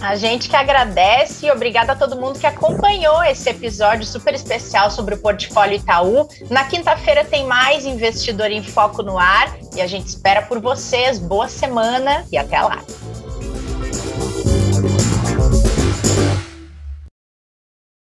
A 0.00 0.16
gente 0.16 0.48
que 0.48 0.56
agradece 0.56 1.46
e 1.46 1.50
obrigada 1.50 1.92
a 1.92 1.96
todo 1.96 2.16
mundo 2.16 2.38
que 2.38 2.46
acompanhou 2.46 3.22
esse 3.22 3.50
episódio 3.50 4.06
super 4.06 4.34
especial 4.34 4.90
sobre 4.90 5.14
o 5.14 5.18
portfólio 5.18 5.76
Itaú. 5.76 6.26
Na 6.48 6.64
quinta-feira 6.64 7.22
tem 7.22 7.44
mais 7.46 7.84
Investidor 7.84 8.50
em 8.50 8.62
Foco 8.62 9.02
no 9.02 9.18
ar 9.18 9.54
e 9.76 9.80
a 9.82 9.86
gente 9.86 10.06
espera 10.06 10.40
por 10.40 10.58
vocês. 10.58 11.18
Boa 11.18 11.48
semana 11.48 12.24
e 12.32 12.38
até 12.38 12.62
lá. 12.62 12.82